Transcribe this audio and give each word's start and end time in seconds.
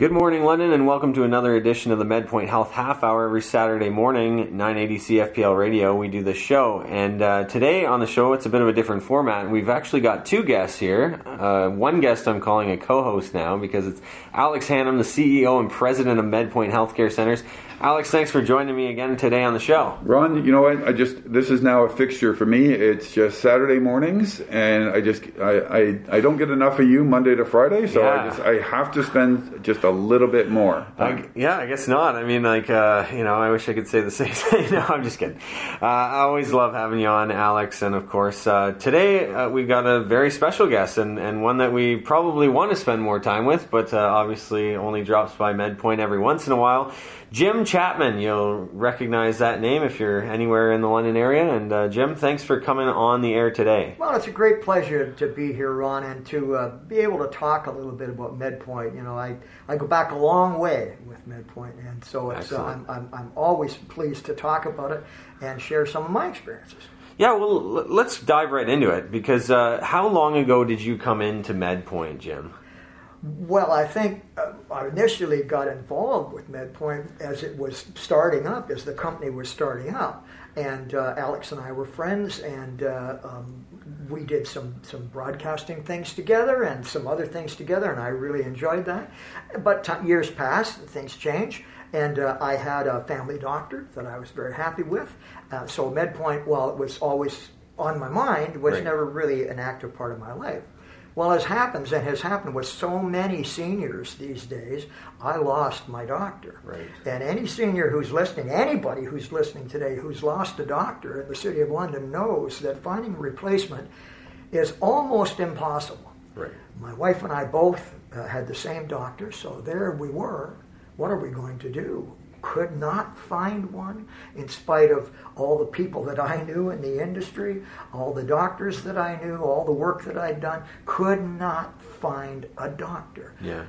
Good 0.00 0.12
morning, 0.12 0.44
London, 0.44 0.72
and 0.72 0.86
welcome 0.86 1.12
to 1.12 1.24
another 1.24 1.54
edition 1.56 1.92
of 1.92 1.98
the 1.98 2.06
MedPoint 2.06 2.48
Health 2.48 2.70
Half 2.70 3.04
Hour 3.04 3.26
every 3.26 3.42
Saturday 3.42 3.90
morning, 3.90 4.56
980 4.56 4.96
CFPL 4.96 5.58
Radio. 5.58 5.94
We 5.94 6.08
do 6.08 6.22
this 6.22 6.38
show, 6.38 6.80
and 6.80 7.20
uh, 7.20 7.44
today 7.44 7.84
on 7.84 8.00
the 8.00 8.06
show, 8.06 8.32
it's 8.32 8.46
a 8.46 8.48
bit 8.48 8.62
of 8.62 8.68
a 8.68 8.72
different 8.72 9.02
format. 9.02 9.50
We've 9.50 9.68
actually 9.68 10.00
got 10.00 10.24
two 10.24 10.42
guests 10.42 10.78
here. 10.78 11.20
Uh, 11.26 11.68
one 11.68 12.00
guest 12.00 12.26
I'm 12.26 12.40
calling 12.40 12.70
a 12.70 12.78
co-host 12.78 13.34
now 13.34 13.58
because 13.58 13.86
it's 13.86 14.00
Alex 14.32 14.68
Hannum, 14.68 14.96
the 14.96 15.04
CEO 15.04 15.60
and 15.60 15.70
President 15.70 16.18
of 16.18 16.24
MedPoint 16.24 16.72
Healthcare 16.72 17.12
Centers. 17.12 17.42
Alex, 17.82 18.10
thanks 18.10 18.30
for 18.30 18.42
joining 18.42 18.76
me 18.76 18.88
again 18.88 19.16
today 19.16 19.42
on 19.42 19.54
the 19.54 19.58
show. 19.58 19.98
Ron, 20.02 20.44
you 20.44 20.52
know 20.52 20.60
what? 20.60 20.86
I 20.86 20.92
just 20.92 21.16
this 21.32 21.48
is 21.48 21.62
now 21.62 21.84
a 21.84 21.88
fixture 21.88 22.34
for 22.36 22.44
me. 22.44 22.66
It's 22.66 23.10
just 23.10 23.40
Saturday 23.40 23.78
mornings, 23.78 24.40
and 24.50 24.90
I 24.90 25.00
just 25.00 25.22
I 25.40 25.60
I, 25.60 25.98
I 26.10 26.20
don't 26.20 26.36
get 26.36 26.50
enough 26.50 26.78
of 26.78 26.86
you 26.86 27.04
Monday 27.04 27.34
to 27.36 27.44
Friday, 27.46 27.86
so 27.86 28.02
Yeah. 28.02 28.22
I 28.22 28.28
just 28.28 28.40
I 28.40 28.58
have 28.60 28.92
to 28.92 29.02
spend 29.02 29.64
just 29.64 29.82
a 29.82 29.88
little 29.88 30.28
bit 30.28 30.50
more. 30.50 30.86
I, 30.98 31.24
yeah, 31.34 31.56
I 31.56 31.66
guess 31.68 31.88
not. 31.88 32.16
I 32.16 32.24
mean, 32.24 32.42
like, 32.42 32.68
uh, 32.68 33.06
you 33.14 33.24
know, 33.24 33.36
I 33.36 33.48
wish 33.50 33.66
I 33.66 33.72
could 33.72 33.88
say 33.88 34.02
the 34.02 34.10
same 34.20 34.34
thing. 34.34 34.72
no, 34.72 34.80
I'm 34.80 35.02
just 35.02 35.18
kidding. 35.18 35.40
Uh, 35.80 35.86
I 35.86 36.18
always 36.20 36.52
love 36.52 36.74
having 36.74 37.00
you 37.00 37.08
on, 37.08 37.30
Alex. 37.30 37.80
And 37.80 37.94
of 37.94 38.10
course, 38.10 38.46
uh, 38.46 38.72
today 38.72 39.32
uh, 39.32 39.48
we've 39.48 39.68
got 39.68 39.86
a 39.86 40.00
very 40.04 40.30
special 40.30 40.66
guest 40.68 40.98
and, 40.98 41.18
and 41.18 41.42
one 41.42 41.56
that 41.58 41.72
we 41.72 41.96
probably 41.96 42.48
want 42.48 42.72
to 42.72 42.76
spend 42.76 43.00
more 43.00 43.20
time 43.20 43.46
with, 43.46 43.70
but 43.70 43.94
uh, 43.94 43.98
obviously 43.98 44.76
only 44.76 45.02
drops 45.02 45.32
by 45.34 45.54
MedPoint 45.54 45.98
every 45.98 46.18
once 46.18 46.46
in 46.46 46.52
a 46.52 46.56
while. 46.56 46.92
Jim 47.32 47.64
Chapman, 47.70 48.18
you'll 48.18 48.68
recognize 48.72 49.38
that 49.38 49.60
name 49.60 49.84
if 49.84 50.00
you're 50.00 50.22
anywhere 50.22 50.72
in 50.72 50.80
the 50.80 50.88
London 50.88 51.16
area. 51.16 51.54
And 51.54 51.72
uh, 51.72 51.86
Jim, 51.86 52.16
thanks 52.16 52.42
for 52.42 52.60
coming 52.60 52.88
on 52.88 53.20
the 53.20 53.32
air 53.32 53.52
today. 53.52 53.94
Well, 53.96 54.16
it's 54.16 54.26
a 54.26 54.32
great 54.32 54.60
pleasure 54.62 55.12
to 55.12 55.28
be 55.28 55.52
here, 55.52 55.72
Ron, 55.72 56.02
and 56.02 56.26
to 56.26 56.56
uh, 56.56 56.76
be 56.88 56.96
able 56.96 57.18
to 57.18 57.28
talk 57.28 57.68
a 57.68 57.70
little 57.70 57.92
bit 57.92 58.08
about 58.08 58.36
MedPoint. 58.36 58.96
You 58.96 59.02
know, 59.02 59.16
I, 59.16 59.36
I 59.68 59.76
go 59.76 59.86
back 59.86 60.10
a 60.10 60.16
long 60.16 60.58
way 60.58 60.96
with 61.06 61.28
MedPoint, 61.28 61.78
and 61.88 62.04
so 62.04 62.32
it's, 62.32 62.50
uh, 62.50 62.60
I'm, 62.60 62.84
I'm, 62.88 63.08
I'm 63.12 63.32
always 63.36 63.76
pleased 63.76 64.26
to 64.26 64.34
talk 64.34 64.66
about 64.66 64.90
it 64.90 65.04
and 65.40 65.62
share 65.62 65.86
some 65.86 66.04
of 66.04 66.10
my 66.10 66.26
experiences. 66.28 66.82
Yeah, 67.18 67.34
well, 67.34 67.78
l- 67.78 67.86
let's 67.86 68.20
dive 68.20 68.50
right 68.50 68.68
into 68.68 68.90
it 68.90 69.12
because 69.12 69.48
uh, 69.48 69.78
how 69.80 70.08
long 70.08 70.36
ago 70.36 70.64
did 70.64 70.80
you 70.80 70.98
come 70.98 71.22
into 71.22 71.54
MedPoint, 71.54 72.18
Jim? 72.18 72.52
Well, 73.22 73.70
I 73.70 73.86
think 73.86 74.24
uh, 74.38 74.52
I 74.70 74.86
initially 74.86 75.42
got 75.42 75.68
involved 75.68 76.32
with 76.32 76.50
MedPoint 76.50 77.20
as 77.20 77.42
it 77.42 77.56
was 77.58 77.84
starting 77.94 78.46
up, 78.46 78.70
as 78.70 78.84
the 78.84 78.94
company 78.94 79.28
was 79.30 79.48
starting 79.50 79.94
up. 79.94 80.26
And 80.56 80.94
uh, 80.94 81.14
Alex 81.18 81.52
and 81.52 81.60
I 81.60 81.70
were 81.72 81.84
friends, 81.84 82.40
and 82.40 82.82
uh, 82.82 83.18
um, 83.22 83.66
we 84.08 84.24
did 84.24 84.46
some, 84.46 84.74
some 84.82 85.06
broadcasting 85.08 85.82
things 85.82 86.14
together 86.14 86.62
and 86.62 86.84
some 86.84 87.06
other 87.06 87.26
things 87.26 87.54
together, 87.54 87.92
and 87.92 88.00
I 88.00 88.08
really 88.08 88.42
enjoyed 88.42 88.86
that. 88.86 89.12
But 89.62 89.84
t- 89.84 90.06
years 90.06 90.30
passed, 90.30 90.78
things 90.78 91.14
change, 91.14 91.62
and 91.92 92.18
uh, 92.18 92.38
I 92.40 92.56
had 92.56 92.86
a 92.86 93.04
family 93.04 93.38
doctor 93.38 93.86
that 93.94 94.06
I 94.06 94.18
was 94.18 94.30
very 94.30 94.54
happy 94.54 94.82
with. 94.82 95.14
Uh, 95.52 95.66
so 95.66 95.90
MedPoint, 95.90 96.46
while 96.46 96.70
it 96.70 96.76
was 96.78 96.98
always 96.98 97.50
on 97.78 98.00
my 98.00 98.08
mind, 98.08 98.56
was 98.60 98.74
Right. 98.74 98.84
never 98.84 99.04
really 99.04 99.46
an 99.48 99.58
active 99.58 99.94
part 99.94 100.10
of 100.10 100.18
my 100.18 100.32
life. 100.32 100.62
Well, 101.14 101.32
as 101.32 101.44
happens 101.44 101.92
and 101.92 102.04
has 102.04 102.20
happened 102.20 102.54
with 102.54 102.66
so 102.66 103.00
many 103.00 103.42
seniors 103.42 104.14
these 104.14 104.46
days, 104.46 104.86
I 105.20 105.36
lost 105.36 105.88
my 105.88 106.04
doctor. 106.04 106.60
Right. 106.62 106.86
And 107.04 107.22
any 107.22 107.46
senior 107.46 107.90
who's 107.90 108.12
listening, 108.12 108.50
anybody 108.50 109.04
who's 109.04 109.32
listening 109.32 109.68
today 109.68 109.96
who's 109.96 110.22
lost 110.22 110.58
a 110.60 110.66
doctor 110.66 111.22
in 111.22 111.28
the 111.28 111.34
City 111.34 111.60
of 111.60 111.70
London 111.70 112.10
knows 112.10 112.60
that 112.60 112.82
finding 112.82 113.14
a 113.14 113.18
replacement 113.18 113.90
is 114.52 114.74
almost 114.80 115.40
impossible. 115.40 116.12
Right. 116.34 116.52
My 116.78 116.94
wife 116.94 117.22
and 117.22 117.32
I 117.32 117.44
both 117.44 117.94
uh, 118.12 118.26
had 118.26 118.46
the 118.46 118.54
same 118.54 118.86
doctor, 118.86 119.32
so 119.32 119.60
there 119.60 119.90
we 119.92 120.08
were. 120.08 120.56
What 120.96 121.10
are 121.10 121.18
we 121.18 121.30
going 121.30 121.58
to 121.60 121.70
do? 121.70 122.12
Could 122.42 122.76
not 122.76 123.18
find 123.18 123.70
one 123.70 124.08
in 124.36 124.48
spite 124.48 124.90
of 124.90 125.10
all 125.36 125.58
the 125.58 125.66
people 125.66 126.04
that 126.04 126.18
I 126.18 126.42
knew 126.42 126.70
in 126.70 126.80
the 126.80 127.02
industry, 127.02 127.62
all 127.92 128.12
the 128.12 128.22
doctors 128.22 128.82
that 128.82 128.96
I 128.96 129.22
knew, 129.22 129.36
all 129.36 129.64
the 129.64 129.72
work 129.72 130.04
that 130.04 130.16
I'd 130.16 130.40
done. 130.40 130.62
Could 130.86 131.22
not 131.22 131.80
find 131.82 132.46
a 132.58 132.68
doctor. 132.68 133.34
Yeah. 133.40 133.64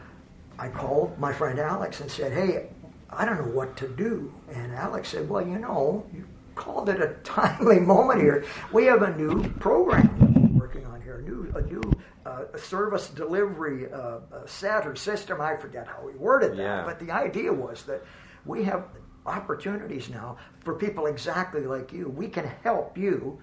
I 0.58 0.70
called 0.70 1.18
my 1.20 1.34
friend 1.34 1.60
Alex 1.60 2.02
and 2.02 2.10
said, 2.12 2.32
Hey, 2.32 2.70
I 3.10 3.26
don't 3.26 3.38
know 3.38 3.56
what 3.56 3.76
to 3.78 3.88
do. 3.88 4.34
And 4.54 4.74
Alex 4.74 5.10
said, 5.10 5.30
Well, 5.30 5.46
you 5.46 5.58
know, 5.60 6.06
you 6.14 6.26
called 6.56 6.90
it 6.90 7.02
a 7.02 7.08
timely 7.24 7.80
moment 7.80 8.22
here. 8.22 8.46
We 8.72 8.86
have 8.86 9.02
a 9.02 9.16
new 9.16 9.50
program 9.54 10.16
that 10.20 10.52
we're 10.52 10.60
working 10.60 10.86
on 10.86 11.02
here, 11.02 11.20
a 11.20 11.22
new, 11.24 11.52
a 11.56 11.62
new 11.62 11.82
uh, 12.26 12.58
service 12.58 13.10
delivery 13.10 13.92
uh, 13.92 13.98
uh, 13.98 14.46
set 14.46 14.86
or 14.86 14.96
system. 14.96 15.42
I 15.42 15.56
forget 15.58 15.88
how 15.88 16.06
we 16.06 16.14
worded 16.14 16.52
that. 16.52 16.58
Yeah. 16.58 16.84
But 16.86 17.00
the 17.00 17.12
idea 17.12 17.52
was 17.52 17.84
that 17.84 18.04
we 18.46 18.64
have 18.64 18.86
opportunities 19.26 20.10
now 20.10 20.38
for 20.62 20.76
people 20.76 21.06
exactly 21.06 21.62
like 21.62 21.94
you. 21.94 22.10
We 22.10 22.28
can 22.28 22.46
help 22.64 22.98
you 22.98 23.40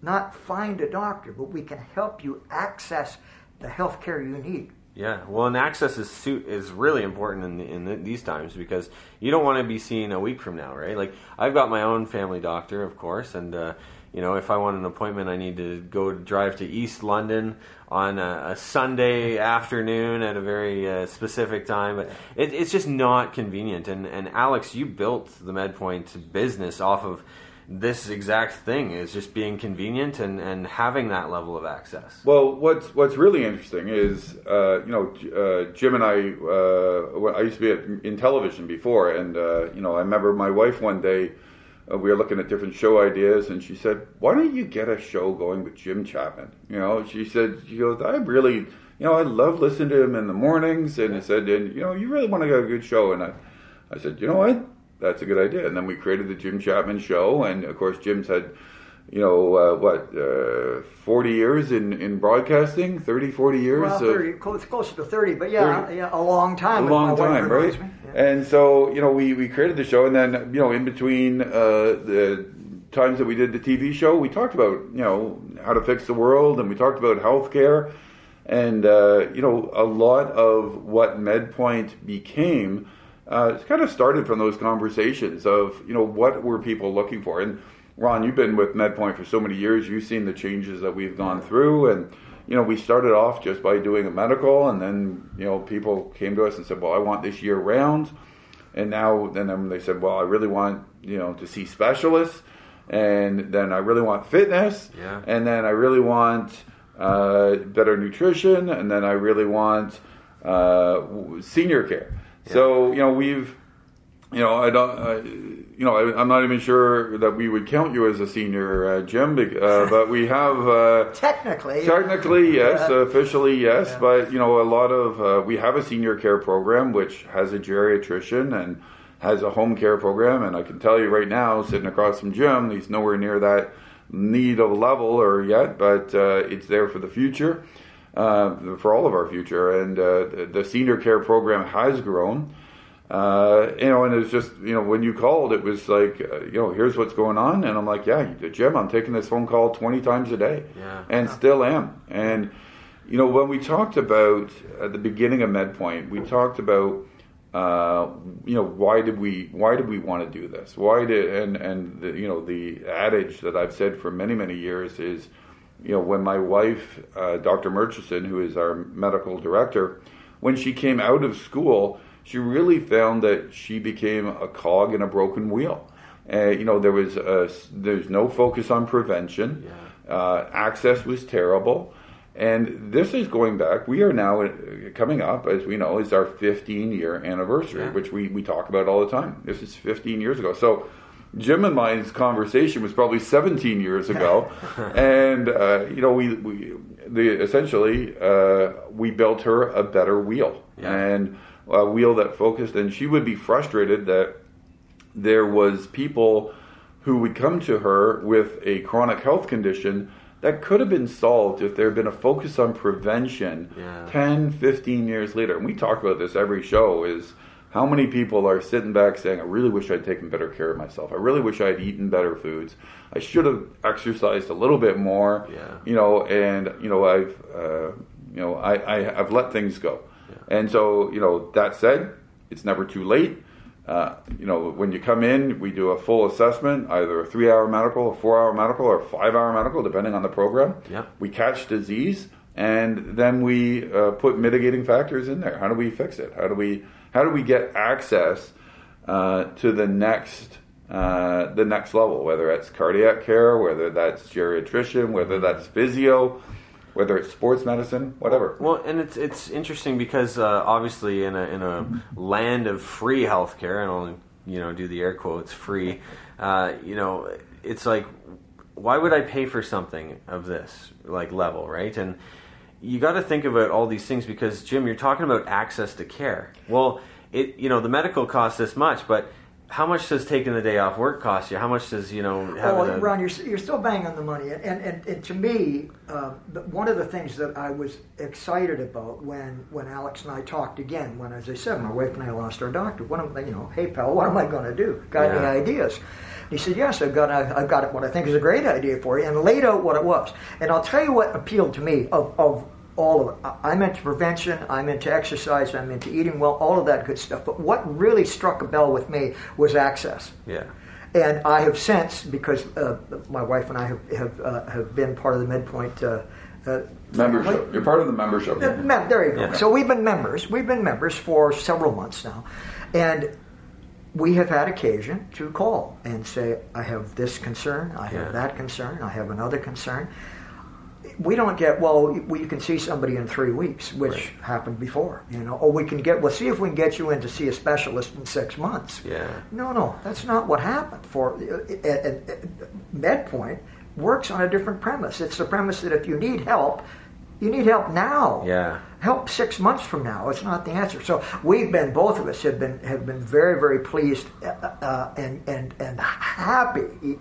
not 0.00 0.34
find 0.34 0.80
a 0.80 0.90
doctor, 0.90 1.32
but 1.32 1.44
we 1.44 1.62
can 1.62 1.78
help 1.94 2.24
you 2.24 2.42
access 2.50 3.18
the 3.60 3.68
health 3.68 4.00
care 4.00 4.20
you 4.20 4.38
need. 4.38 4.72
Yeah, 4.94 5.20
well, 5.26 5.46
and 5.46 5.56
access 5.56 5.96
is 5.96 6.10
su- 6.10 6.44
is 6.46 6.70
really 6.70 7.02
important 7.02 7.44
in, 7.44 7.60
in 7.60 7.84
the, 7.86 7.96
these 7.96 8.22
times 8.22 8.52
because 8.52 8.90
you 9.20 9.30
don't 9.30 9.44
want 9.44 9.56
to 9.56 9.64
be 9.64 9.78
seen 9.78 10.12
a 10.12 10.20
week 10.20 10.40
from 10.42 10.56
now, 10.56 10.76
right? 10.76 10.96
Like 10.96 11.14
I've 11.38 11.54
got 11.54 11.70
my 11.70 11.82
own 11.82 12.04
family 12.04 12.40
doctor, 12.40 12.82
of 12.82 12.98
course, 12.98 13.34
and 13.34 13.54
uh, 13.54 13.72
you 14.12 14.20
know 14.20 14.34
if 14.34 14.50
I 14.50 14.58
want 14.58 14.76
an 14.76 14.84
appointment, 14.84 15.30
I 15.30 15.38
need 15.38 15.56
to 15.56 15.80
go 15.80 16.12
drive 16.12 16.56
to 16.56 16.66
East 16.66 17.02
London 17.02 17.56
on 17.92 18.18
a, 18.18 18.52
a 18.52 18.56
Sunday 18.56 19.38
afternoon 19.38 20.22
at 20.22 20.36
a 20.36 20.40
very 20.40 20.90
uh, 20.90 21.06
specific 21.06 21.66
time. 21.66 21.96
But 21.96 22.10
it, 22.36 22.52
it's 22.54 22.72
just 22.72 22.88
not 22.88 23.34
convenient. 23.34 23.86
And 23.88 24.06
and 24.06 24.28
Alex, 24.28 24.74
you 24.74 24.86
built 24.86 25.28
the 25.40 25.52
MedPoint 25.52 26.32
business 26.32 26.80
off 26.80 27.04
of 27.04 27.22
this 27.68 28.08
exact 28.08 28.54
thing 28.54 28.90
is 28.90 29.12
just 29.12 29.32
being 29.32 29.56
convenient 29.58 30.18
and, 30.18 30.40
and 30.40 30.66
having 30.66 31.08
that 31.08 31.30
level 31.30 31.56
of 31.56 31.64
access. 31.64 32.20
Well, 32.24 32.54
what's 32.56 32.94
what's 32.94 33.16
really 33.16 33.44
interesting 33.44 33.88
is, 33.88 34.36
uh, 34.46 34.84
you 34.84 34.92
know, 34.92 35.04
uh, 35.34 35.72
Jim 35.72 35.94
and 35.94 36.04
I 36.04 36.16
uh, 36.58 37.38
I 37.38 37.42
used 37.42 37.58
to 37.58 37.60
be 37.60 37.70
at, 37.70 38.04
in 38.04 38.16
television 38.16 38.66
before, 38.66 39.14
and 39.14 39.36
uh, 39.36 39.72
you 39.72 39.80
know, 39.80 39.96
I 39.96 40.00
remember 40.00 40.32
my 40.32 40.50
wife 40.50 40.80
one 40.80 41.00
day. 41.00 41.32
Uh, 41.90 41.98
we 41.98 42.10
were 42.10 42.16
looking 42.16 42.38
at 42.38 42.48
different 42.48 42.74
show 42.74 43.02
ideas, 43.02 43.48
and 43.48 43.62
she 43.62 43.74
said, 43.74 44.06
"Why 44.20 44.34
don't 44.34 44.54
you 44.54 44.64
get 44.64 44.88
a 44.88 44.98
show 44.98 45.32
going 45.32 45.64
with 45.64 45.74
Jim 45.74 46.04
Chapman?" 46.04 46.52
You 46.68 46.78
know, 46.78 47.04
she 47.04 47.24
said, 47.24 47.62
"She 47.68 47.78
goes, 47.78 48.00
I 48.00 48.16
really, 48.16 48.54
you 48.54 48.66
know, 49.06 49.14
I 49.14 49.22
love 49.22 49.60
listening 49.60 49.88
to 49.90 50.02
him 50.02 50.14
in 50.14 50.26
the 50.26 50.32
mornings." 50.32 50.98
And 50.98 51.14
I 51.14 51.20
said, 51.20 51.48
"And 51.48 51.74
you 51.74 51.80
know, 51.80 51.92
you 51.92 52.08
really 52.08 52.28
want 52.28 52.42
to 52.42 52.48
get 52.48 52.58
a 52.58 52.66
good 52.66 52.84
show." 52.84 53.12
And 53.12 53.22
I, 53.22 53.32
I 53.90 53.98
said, 53.98 54.20
"You 54.20 54.28
know 54.28 54.36
what? 54.36 54.64
That's 55.00 55.22
a 55.22 55.26
good 55.26 55.44
idea." 55.44 55.66
And 55.66 55.76
then 55.76 55.86
we 55.86 55.96
created 55.96 56.28
the 56.28 56.34
Jim 56.34 56.60
Chapman 56.60 57.00
Show, 57.00 57.44
and 57.44 57.64
of 57.64 57.76
course, 57.76 57.98
Jim's 57.98 58.28
had 58.28 58.50
you 59.12 59.20
know, 59.20 59.56
uh, 59.56 59.76
what, 59.76 60.08
uh, 60.16 60.80
40 61.04 61.30
years 61.30 61.70
in, 61.70 61.92
in 61.92 62.18
broadcasting? 62.18 62.98
30, 62.98 63.30
40 63.30 63.60
years? 63.60 63.82
Well, 63.82 63.94
of- 63.94 64.00
30, 64.00 64.32
close, 64.38 64.64
closer 64.64 64.96
to 64.96 65.04
30, 65.04 65.34
but 65.34 65.50
yeah, 65.50 65.84
30. 65.84 65.96
yeah 65.96 66.08
a 66.12 66.20
long 66.20 66.56
time. 66.56 66.88
a 66.88 66.90
long 66.90 67.14
time, 67.14 67.52
right? 67.52 67.74
Yeah. 67.74 67.88
And 68.14 68.46
so, 68.46 68.90
you 68.92 69.02
know, 69.02 69.12
we, 69.12 69.34
we 69.34 69.48
created 69.48 69.76
the 69.76 69.84
show, 69.84 70.06
and 70.06 70.16
then, 70.16 70.32
you 70.54 70.60
know, 70.60 70.72
in 70.72 70.86
between 70.86 71.42
uh, 71.42 71.46
the 71.46 72.46
times 72.90 73.18
that 73.18 73.26
we 73.26 73.34
did 73.34 73.52
the 73.52 73.60
TV 73.60 73.92
show, 73.92 74.16
we 74.16 74.30
talked 74.30 74.54
about, 74.54 74.80
you 74.92 75.02
know, 75.04 75.42
how 75.62 75.74
to 75.74 75.82
fix 75.82 76.06
the 76.06 76.14
world, 76.14 76.58
and 76.58 76.70
we 76.70 76.74
talked 76.74 76.98
about 76.98 77.18
healthcare. 77.18 77.92
And, 78.46 78.86
uh, 78.86 79.28
you 79.34 79.42
know, 79.42 79.70
a 79.74 79.84
lot 79.84 80.32
of 80.32 80.84
what 80.84 81.20
MedPoint 81.20 82.04
became 82.06 82.88
uh, 83.28 83.52
it's 83.54 83.64
kind 83.64 83.80
of 83.80 83.90
started 83.90 84.26
from 84.26 84.38
those 84.38 84.56
conversations 84.56 85.46
of, 85.46 85.80
you 85.86 85.94
know, 85.94 86.02
what 86.02 86.42
were 86.42 86.58
people 86.58 86.92
looking 86.92 87.22
for? 87.22 87.40
And 87.40 87.62
Ron, 88.02 88.24
you've 88.24 88.34
been 88.34 88.56
with 88.56 88.74
MedPoint 88.74 89.16
for 89.16 89.24
so 89.24 89.38
many 89.38 89.54
years. 89.54 89.88
You've 89.88 90.02
seen 90.02 90.24
the 90.24 90.32
changes 90.32 90.80
that 90.80 90.92
we've 90.92 91.16
gone 91.16 91.40
through. 91.40 91.92
And, 91.92 92.12
you 92.48 92.56
know, 92.56 92.62
we 92.64 92.76
started 92.76 93.12
off 93.14 93.44
just 93.44 93.62
by 93.62 93.78
doing 93.78 94.08
a 94.08 94.10
medical, 94.10 94.68
and 94.70 94.82
then, 94.82 95.30
you 95.38 95.44
know, 95.44 95.60
people 95.60 96.12
came 96.18 96.34
to 96.34 96.44
us 96.44 96.56
and 96.56 96.66
said, 96.66 96.80
well, 96.80 96.92
I 96.92 96.98
want 96.98 97.22
this 97.22 97.42
year 97.42 97.54
round. 97.54 98.10
And 98.74 98.90
now, 98.90 99.28
then 99.28 99.50
um, 99.50 99.68
they 99.68 99.78
said, 99.78 100.02
well, 100.02 100.18
I 100.18 100.22
really 100.22 100.48
want, 100.48 100.84
you 101.00 101.16
know, 101.16 101.34
to 101.34 101.46
see 101.46 101.64
specialists. 101.64 102.42
And 102.90 103.52
then 103.52 103.72
I 103.72 103.78
really 103.78 104.02
want 104.02 104.26
fitness. 104.26 104.90
Yeah. 104.98 105.22
And 105.24 105.46
then 105.46 105.64
I 105.64 105.70
really 105.70 106.00
want 106.00 106.50
uh, 106.98 107.54
better 107.54 107.96
nutrition. 107.96 108.68
And 108.68 108.90
then 108.90 109.04
I 109.04 109.12
really 109.12 109.44
want 109.44 110.00
uh, 110.44 111.02
senior 111.40 111.84
care. 111.84 112.20
So, 112.46 112.90
you 112.90 112.98
know, 112.98 113.12
we've, 113.12 113.54
you 114.32 114.40
know, 114.40 114.56
I 114.56 114.70
don't, 114.70 114.98
uh, 114.98 115.22
you 115.82 115.86
know, 115.88 115.96
I, 115.96 116.20
I'm 116.20 116.28
not 116.28 116.44
even 116.44 116.60
sure 116.60 117.18
that 117.18 117.32
we 117.32 117.48
would 117.48 117.66
count 117.66 117.92
you 117.92 118.08
as 118.08 118.20
a 118.20 118.26
senior, 118.28 118.86
uh, 118.88 119.02
Jim, 119.02 119.36
uh, 119.36 119.90
but 119.90 120.08
we 120.08 120.28
have, 120.28 120.68
uh, 120.68 121.10
Technically, 121.12 121.84
Technically, 121.84 122.54
yes. 122.54 122.88
Yeah. 122.88 122.98
Officially, 122.98 123.56
yes. 123.60 123.88
Yeah. 123.88 123.98
But 123.98 124.32
you 124.32 124.38
know, 124.38 124.60
a 124.60 124.62
lot 124.62 124.92
of 124.92 125.20
uh, 125.20 125.44
we 125.44 125.56
have 125.56 125.74
a 125.74 125.82
senior 125.82 126.14
care 126.14 126.38
program 126.38 126.92
which 126.92 127.24
has 127.32 127.52
a 127.52 127.58
geriatrician 127.58 128.54
and 128.62 128.80
has 129.18 129.42
a 129.42 129.50
home 129.50 129.74
care 129.74 129.96
program. 129.96 130.44
And 130.44 130.54
I 130.54 130.62
can 130.62 130.78
tell 130.78 131.00
you 131.00 131.08
right 131.08 131.26
now, 131.26 131.64
sitting 131.64 131.86
across 131.88 132.20
from 132.20 132.32
Jim, 132.32 132.70
he's 132.70 132.88
nowhere 132.88 133.18
near 133.18 133.40
that 133.40 133.72
need 134.08 134.60
of 134.60 134.70
level 134.70 135.06
or 135.06 135.42
yet, 135.44 135.78
but 135.78 136.14
uh, 136.14 136.44
it's 136.48 136.68
there 136.68 136.88
for 136.88 137.00
the 137.00 137.08
future. 137.08 137.64
uh, 138.16 138.76
for 138.76 138.94
all 138.94 139.04
of 139.06 139.14
our 139.14 139.26
future. 139.28 139.80
And 139.82 139.98
uh, 139.98 140.46
the 140.52 140.62
senior 140.64 140.96
care 140.98 141.18
program 141.18 141.66
has 141.66 142.00
grown. 142.02 142.54
Uh, 143.12 143.74
you 143.78 143.90
know, 143.90 144.04
and 144.04 144.14
it's 144.14 144.30
just, 144.30 144.52
you 144.62 144.72
know, 144.72 144.80
when 144.80 145.02
you 145.02 145.12
called, 145.12 145.52
it 145.52 145.62
was 145.62 145.86
like, 145.86 146.18
uh, 146.18 146.46
you 146.46 146.52
know, 146.52 146.72
here's 146.72 146.96
what's 146.96 147.12
going 147.12 147.36
on. 147.36 147.62
And 147.62 147.76
I'm 147.76 147.84
like, 147.84 148.06
yeah, 148.06 148.32
Jim, 148.50 148.74
I'm 148.74 148.88
taking 148.88 149.12
this 149.12 149.28
phone 149.28 149.46
call 149.46 149.74
20 149.74 150.00
times 150.00 150.32
a 150.32 150.38
day. 150.38 150.62
Yeah. 150.78 151.04
And 151.10 151.28
still 151.28 151.62
am. 151.62 152.00
And, 152.08 152.50
you 153.06 153.18
know, 153.18 153.26
when 153.26 153.48
we 153.48 153.58
talked 153.58 153.98
about 153.98 154.50
at 154.80 154.92
the 154.92 154.98
beginning 154.98 155.42
of 155.42 155.50
MedPoint, 155.50 156.08
we 156.08 156.20
talked 156.20 156.58
about, 156.58 157.06
uh, 157.52 158.08
you 158.46 158.54
know, 158.54 158.62
why 158.62 159.02
did 159.02 159.18
we 159.18 159.50
why 159.52 159.76
did 159.76 159.90
we 159.90 159.98
want 159.98 160.24
to 160.24 160.40
do 160.40 160.48
this? 160.48 160.74
Why 160.74 161.04
did 161.04 161.34
and 161.34 161.56
and 161.58 162.00
the, 162.00 162.18
you 162.18 162.26
know 162.26 162.42
the 162.42 162.82
adage 162.86 163.40
that 163.40 163.56
I've 163.56 163.74
said 163.74 164.00
for 164.00 164.10
many 164.10 164.34
many 164.34 164.56
years 164.56 164.98
is, 164.98 165.28
you 165.84 165.90
know, 165.90 166.00
when 166.00 166.22
my 166.22 166.38
wife, 166.38 167.00
uh, 167.14 167.36
Dr. 167.36 167.70
Murchison, 167.70 168.24
who 168.24 168.40
is 168.40 168.56
our 168.56 168.74
medical 168.74 169.36
director, 169.36 170.00
when 170.40 170.56
she 170.56 170.72
came 170.72 170.98
out 170.98 171.22
of 171.22 171.36
school, 171.36 172.00
she 172.24 172.38
really 172.38 172.78
found 172.80 173.22
that 173.22 173.52
she 173.52 173.78
became 173.78 174.26
a 174.28 174.48
cog 174.48 174.94
in 174.94 175.02
a 175.02 175.06
broken 175.06 175.50
wheel. 175.50 175.88
Uh, 176.32 176.46
you 176.50 176.64
know, 176.64 176.78
there 176.78 176.92
was 176.92 177.16
a, 177.16 177.50
there's 177.72 178.08
no 178.08 178.28
focus 178.28 178.70
on 178.70 178.86
prevention. 178.86 179.64
Yeah. 180.08 180.14
Uh, 180.14 180.50
access 180.52 181.04
was 181.04 181.24
terrible. 181.24 181.92
And 182.34 182.92
this 182.92 183.12
is 183.12 183.28
going 183.28 183.58
back. 183.58 183.86
We 183.86 184.02
are 184.02 184.12
now 184.12 184.42
uh, 184.42 184.50
coming 184.94 185.20
up, 185.20 185.46
as 185.46 185.64
we 185.66 185.76
know, 185.76 185.98
is 185.98 186.12
our 186.12 186.24
15 186.24 186.92
year 186.92 187.16
anniversary, 187.24 187.82
Yeah. 187.82 187.90
which 187.90 188.10
we, 188.12 188.28
we 188.28 188.42
talk 188.42 188.68
about 188.68 188.88
all 188.88 189.00
the 189.00 189.10
time. 189.10 189.42
This 189.44 189.60
is 189.62 189.74
15 189.74 190.20
years 190.20 190.38
ago. 190.38 190.54
So 190.54 190.86
Jim 191.36 191.64
and 191.64 191.74
mine's 191.74 192.10
conversation 192.10 192.82
was 192.82 192.92
probably 192.92 193.18
17 193.18 193.80
years 193.80 194.08
ago, 194.10 194.50
and 194.94 195.48
uh, 195.48 195.86
you 195.94 196.02
know 196.02 196.12
we 196.12 196.34
we 196.34 196.72
the 197.06 197.42
essentially 197.42 198.14
uh, 198.20 198.72
we 198.90 199.10
built 199.10 199.42
her 199.42 199.68
a 199.70 199.82
better 199.82 200.20
wheel 200.20 200.62
Yeah. 200.78 200.94
and 200.94 201.38
a 201.68 201.84
wheel 201.86 202.14
that 202.16 202.36
focused. 202.36 202.74
And 202.74 202.92
she 202.92 203.06
would 203.06 203.24
be 203.24 203.34
frustrated 203.34 204.06
that 204.06 204.36
there 205.14 205.46
was 205.46 205.86
people 205.86 206.54
who 207.02 207.18
would 207.18 207.34
come 207.34 207.60
to 207.60 207.80
her 207.80 208.20
with 208.20 208.58
a 208.64 208.80
chronic 208.80 209.20
health 209.20 209.46
condition 209.46 210.10
that 210.40 210.60
could 210.62 210.80
have 210.80 210.88
been 210.88 211.06
solved 211.06 211.62
if 211.62 211.76
there 211.76 211.86
had 211.86 211.94
been 211.94 212.06
a 212.06 212.12
focus 212.12 212.58
on 212.58 212.72
prevention 212.74 213.72
Yeah. 213.76 214.08
10 214.10 214.50
15 214.52 215.06
years 215.06 215.34
later 215.34 215.56
and 215.56 215.64
we 215.66 215.74
talk 215.74 216.02
about 216.02 216.18
this 216.18 216.34
every 216.34 216.62
show 216.62 217.04
is 217.04 217.34
how 217.70 217.86
many 217.86 218.06
people 218.06 218.46
are 218.46 218.60
sitting 218.60 218.92
back 218.92 219.18
saying 219.18 219.40
i 219.40 219.44
really 219.44 219.68
wish 219.70 219.90
i'd 219.90 220.04
taken 220.04 220.28
better 220.30 220.48
care 220.48 220.70
of 220.70 220.76
myself 220.78 221.12
i 221.12 221.16
really 221.16 221.40
wish 221.40 221.60
i'd 221.60 221.80
eaten 221.80 222.08
better 222.10 222.34
foods 222.34 222.76
i 223.12 223.18
should 223.18 223.44
have 223.46 223.64
exercised 223.84 224.50
a 224.50 224.54
little 224.54 224.78
bit 224.78 224.98
more 224.98 225.46
Yeah. 225.52 225.78
you 225.84 225.94
know 225.94 226.24
and 226.26 226.72
you 226.82 226.88
know 226.88 227.04
i've 227.04 227.36
uh, 227.54 227.88
you 228.34 228.40
know 228.40 228.54
I, 228.56 228.74
I 228.74 229.18
i've 229.20 229.30
let 229.32 229.52
things 229.52 229.78
go 229.78 230.00
and 230.48 230.70
so 230.70 231.12
you 231.12 231.20
know 231.20 231.50
that 231.52 231.74
said 231.74 232.12
it's 232.50 232.64
never 232.64 232.84
too 232.84 233.04
late 233.04 233.38
uh, 233.86 234.14
you 234.38 234.46
know, 234.46 234.70
when 234.70 234.92
you 234.92 235.00
come 235.00 235.24
in, 235.24 235.58
we 235.58 235.72
do 235.72 235.90
a 235.90 235.98
full 235.98 236.26
assessment, 236.26 236.88
either 236.90 237.20
a 237.20 237.26
three-hour 237.26 237.66
medical, 237.66 238.12
a 238.12 238.14
four-hour 238.14 238.52
medical, 238.52 238.86
or 238.86 239.00
a 239.00 239.04
five-hour 239.04 239.52
medical, 239.52 239.82
depending 239.82 240.14
on 240.14 240.22
the 240.22 240.28
program. 240.28 240.76
Yep. 240.88 241.08
We 241.18 241.28
catch 241.28 241.66
disease, 241.66 242.28
and 242.54 243.16
then 243.16 243.42
we 243.42 243.92
uh, 243.92 244.12
put 244.12 244.38
mitigating 244.38 244.84
factors 244.84 245.28
in 245.28 245.40
there. 245.40 245.58
How 245.58 245.68
do 245.68 245.74
we 245.74 245.90
fix 245.90 246.18
it? 246.20 246.32
How 246.36 246.46
do 246.46 246.54
we 246.54 246.84
how 247.12 247.24
do 247.24 247.30
we 247.30 247.42
get 247.42 247.72
access 247.74 248.52
uh, 249.06 249.44
to 249.56 249.72
the 249.72 249.88
next 249.88 250.58
uh, 250.88 251.52
the 251.52 251.64
next 251.64 251.92
level? 251.92 252.22
Whether 252.22 252.46
that's 252.46 252.70
cardiac 252.70 253.24
care, 253.24 253.58
whether 253.58 253.90
that's 253.90 254.22
geriatrician, 254.28 255.10
whether 255.10 255.40
that's 255.40 255.66
physio, 255.66 256.40
whether 256.94 257.16
it's 257.16 257.30
sports 257.30 257.64
medicine, 257.64 258.14
whatever. 258.18 258.56
Well, 258.60 258.82
and 258.84 259.00
it's 259.00 259.16
it's 259.16 259.50
interesting 259.50 259.98
because 259.98 260.38
uh, 260.38 260.62
obviously 260.64 261.24
in 261.24 261.36
a 261.36 261.44
in 261.44 261.62
a 261.62 262.02
land 262.14 262.66
of 262.66 262.82
free 262.82 263.22
healthcare, 263.22 263.82
and 263.82 263.90
I'll 263.90 264.18
you 264.46 264.60
know 264.60 264.72
do 264.72 264.88
the 264.88 265.00
air 265.00 265.14
quotes 265.14 265.52
free, 265.52 266.00
uh, 266.38 266.74
you 266.84 266.94
know, 266.94 267.30
it's 267.62 267.86
like 267.86 268.06
why 268.74 268.98
would 268.98 269.12
I 269.12 269.20
pay 269.20 269.46
for 269.46 269.62
something 269.62 270.20
of 270.26 270.46
this 270.46 270.92
like 271.04 271.32
level, 271.32 271.68
right? 271.68 271.96
And 271.96 272.18
you 272.80 272.98
got 272.98 273.12
to 273.12 273.22
think 273.22 273.44
about 273.44 273.70
all 273.70 273.86
these 273.86 274.04
things 274.04 274.26
because 274.26 274.64
Jim, 274.64 274.86
you're 274.86 274.96
talking 274.96 275.24
about 275.24 275.46
access 275.46 275.94
to 275.94 276.04
care. 276.04 276.52
Well, 276.68 277.00
it 277.32 277.56
you 277.58 277.68
know 277.68 277.80
the 277.80 277.88
medical 277.88 278.26
costs 278.26 278.58
this 278.58 278.76
much, 278.76 279.06
but 279.06 279.32
how 279.72 279.86
much 279.86 280.06
does 280.10 280.26
taking 280.26 280.52
the 280.52 280.60
day 280.60 280.76
off 280.76 280.98
work 280.98 281.22
cost 281.22 281.50
you? 281.50 281.56
How 281.56 281.66
much 281.66 281.88
does 281.88 282.12
you 282.12 282.22
know 282.22 282.44
having 282.44 282.60
Well, 282.60 282.90
a, 282.90 282.98
Ron, 282.98 283.20
you're, 283.20 283.30
you're 283.30 283.56
still 283.56 283.78
banging 283.78 284.06
on 284.06 284.14
the 284.16 284.22
money, 284.22 284.50
and 284.50 284.62
and, 284.62 285.06
and 285.06 285.24
to 285.24 285.32
me, 285.32 285.88
uh, 286.10 286.32
one 286.70 286.88
of 286.88 286.98
the 286.98 287.06
things 287.06 287.38
that 287.38 287.56
I 287.56 287.70
was 287.70 287.96
excited 288.18 288.80
about 288.80 289.24
when 289.24 289.64
when 289.70 289.88
Alex 289.88 290.24
and 290.24 290.30
I 290.30 290.42
talked 290.42 290.78
again, 290.78 291.18
when 291.18 291.32
as 291.32 291.48
I 291.48 291.54
said, 291.54 291.80
my 291.80 291.90
wife 291.90 292.12
and 292.12 292.22
I 292.22 292.30
lost 292.32 292.60
our 292.60 292.70
doctor. 292.70 293.04
What 293.04 293.20
am 293.20 293.34
I, 293.34 293.40
you 293.40 293.52
know? 293.52 293.72
Hey, 293.74 293.86
pal, 293.86 294.14
what 294.14 294.26
am 294.26 294.36
I 294.36 294.44
going 294.44 294.64
to 294.64 294.74
do? 294.74 295.02
Got 295.08 295.30
Yeah. 295.30 295.36
any 295.36 295.46
ideas? 295.60 295.98
He 296.50 296.58
said, 296.58 296.76
Yes, 296.76 297.00
I've 297.00 297.14
got 297.14 297.30
a, 297.30 297.56
I've 297.56 297.68
got 297.68 297.94
what 297.94 298.04
I 298.04 298.10
think 298.10 298.26
is 298.26 298.34
a 298.34 298.40
great 298.40 298.66
idea 298.66 298.98
for 298.98 299.18
you, 299.18 299.24
and 299.24 299.40
laid 299.40 299.64
out 299.64 299.82
what 299.82 299.96
it 299.96 300.04
was. 300.04 300.34
And 300.60 300.70
I'll 300.70 300.84
tell 300.84 301.02
you 301.02 301.12
what 301.14 301.34
appealed 301.34 301.72
to 301.74 301.80
me 301.80 302.08
of 302.12 302.34
of 302.38 302.66
all 302.96 303.28
of 303.28 303.34
it. 303.38 303.44
I- 303.44 303.70
I'm 303.72 303.82
into 303.82 304.02
prevention. 304.02 304.58
I'm 304.68 304.88
into 304.88 305.12
exercise. 305.12 305.74
I'm 305.74 305.90
into 305.90 306.10
eating 306.12 306.38
well. 306.38 306.52
All 306.54 306.78
of 306.78 306.86
that 306.86 307.06
good 307.06 307.18
stuff. 307.18 307.44
But 307.44 307.58
what 307.60 307.80
really 307.98 308.24
struck 308.24 308.62
a 308.62 308.66
bell 308.66 308.92
with 308.92 309.08
me 309.08 309.34
was 309.56 309.74
access. 309.74 310.32
yeah 310.46 310.64
And 311.14 311.40
I 311.46 311.60
have 311.62 311.78
since, 311.78 312.22
because 312.22 312.64
uh, 312.76 312.98
my 313.30 313.42
wife 313.42 313.68
and 313.70 313.78
I 313.78 313.86
have 313.86 314.00
have, 314.16 314.40
uh, 314.40 314.64
have 314.66 314.94
been 314.94 315.14
part 315.16 315.34
of 315.34 315.40
the 315.40 315.46
MedPoint. 315.46 316.02
uh, 316.02 316.22
uh, 316.70 316.82
Membership. 317.14 317.72
You're 317.74 317.82
part 317.82 318.00
of 318.00 318.06
the 318.06 318.12
membership. 318.12 318.56
uh, 318.62 318.76
mem- 318.76 319.08
there 319.08 319.26
you 319.28 319.34
go. 319.34 319.40
Yeah. 319.42 319.52
So 319.52 319.68
we've 319.70 319.88
been 319.88 320.04
members. 320.04 320.48
We've 320.48 320.66
been 320.66 320.82
members 320.84 321.14
for 321.14 321.52
several 321.52 321.92
months 321.92 322.24
now, 322.24 322.44
and 322.94 323.36
we 324.14 324.34
have 324.34 324.48
had 324.48 324.68
occasion 324.68 325.26
to 325.34 325.50
call 325.50 325.98
and 326.04 326.24
say, 326.26 326.58
"I 326.74 326.82
have 326.82 327.14
this 327.16 327.36
concern. 327.38 327.92
I 327.98 328.06
have 328.06 328.26
Yeah. 328.26 328.32
that 328.32 328.56
concern. 328.56 329.00
I 329.02 329.08
have 329.08 329.30
another 329.30 329.58
concern." 329.58 330.08
We 331.18 331.34
don't 331.36 331.56
get 331.56 331.80
well. 331.80 332.06
We 332.12 332.46
can 332.46 332.60
see 332.60 332.78
somebody 332.78 333.16
in 333.16 333.26
three 333.26 333.52
weeks, 333.52 333.92
which 333.92 334.12
Right. 334.12 334.30
happened 334.42 334.78
before, 334.80 335.22
you 335.30 335.38
know. 335.40 335.54
Or 335.56 335.70
we 335.72 335.84
can 335.84 335.98
get. 335.98 336.20
Well, 336.22 336.32
see 336.32 336.48
if 336.48 336.58
we 336.60 336.68
can 336.68 336.76
get 336.76 336.98
you 336.98 337.10
in 337.10 337.20
to 337.20 337.28
see 337.28 337.48
a 337.48 337.52
specialist 337.52 338.14
in 338.16 338.24
six 338.26 338.56
months. 338.56 339.02
Yeah. 339.04 339.26
No, 339.50 339.72
no, 339.72 339.94
that's 340.04 340.24
not 340.24 340.46
what 340.46 340.60
happened. 340.60 341.04
For 341.06 341.34
uh, 341.34 341.88
uh, 341.88 342.08
uh, 342.32 342.34
MedPoint 342.96 343.58
works 343.96 344.30
on 344.30 344.40
a 344.42 344.48
different 344.48 344.80
premise. 344.80 345.20
It's 345.20 345.36
the 345.36 345.44
premise 345.44 345.80
that 345.82 345.92
if 345.92 346.06
you 346.06 346.18
need 346.18 346.40
help, 346.42 346.82
you 347.40 347.50
need 347.50 347.66
help 347.66 347.90
now. 347.90 348.42
Yeah. 348.46 348.78
Help 349.00 349.28
six 349.28 349.58
months 349.58 349.82
from 349.84 350.04
now. 350.04 350.28
It's 350.28 350.44
not 350.44 350.64
the 350.64 350.70
answer. 350.70 351.02
So 351.02 351.22
we've 351.42 351.72
been, 351.72 351.92
both 351.92 352.20
of 352.20 352.28
us 352.28 352.40
have 352.42 352.60
been 352.60 352.78
have 352.80 353.04
been 353.04 353.20
very, 353.20 353.58
very 353.58 353.80
pleased 353.80 354.28
uh, 354.44 354.46
uh, 354.46 355.12
and 355.16 355.42
and 355.48 355.74
and 355.80 356.00
happy. 356.00 357.18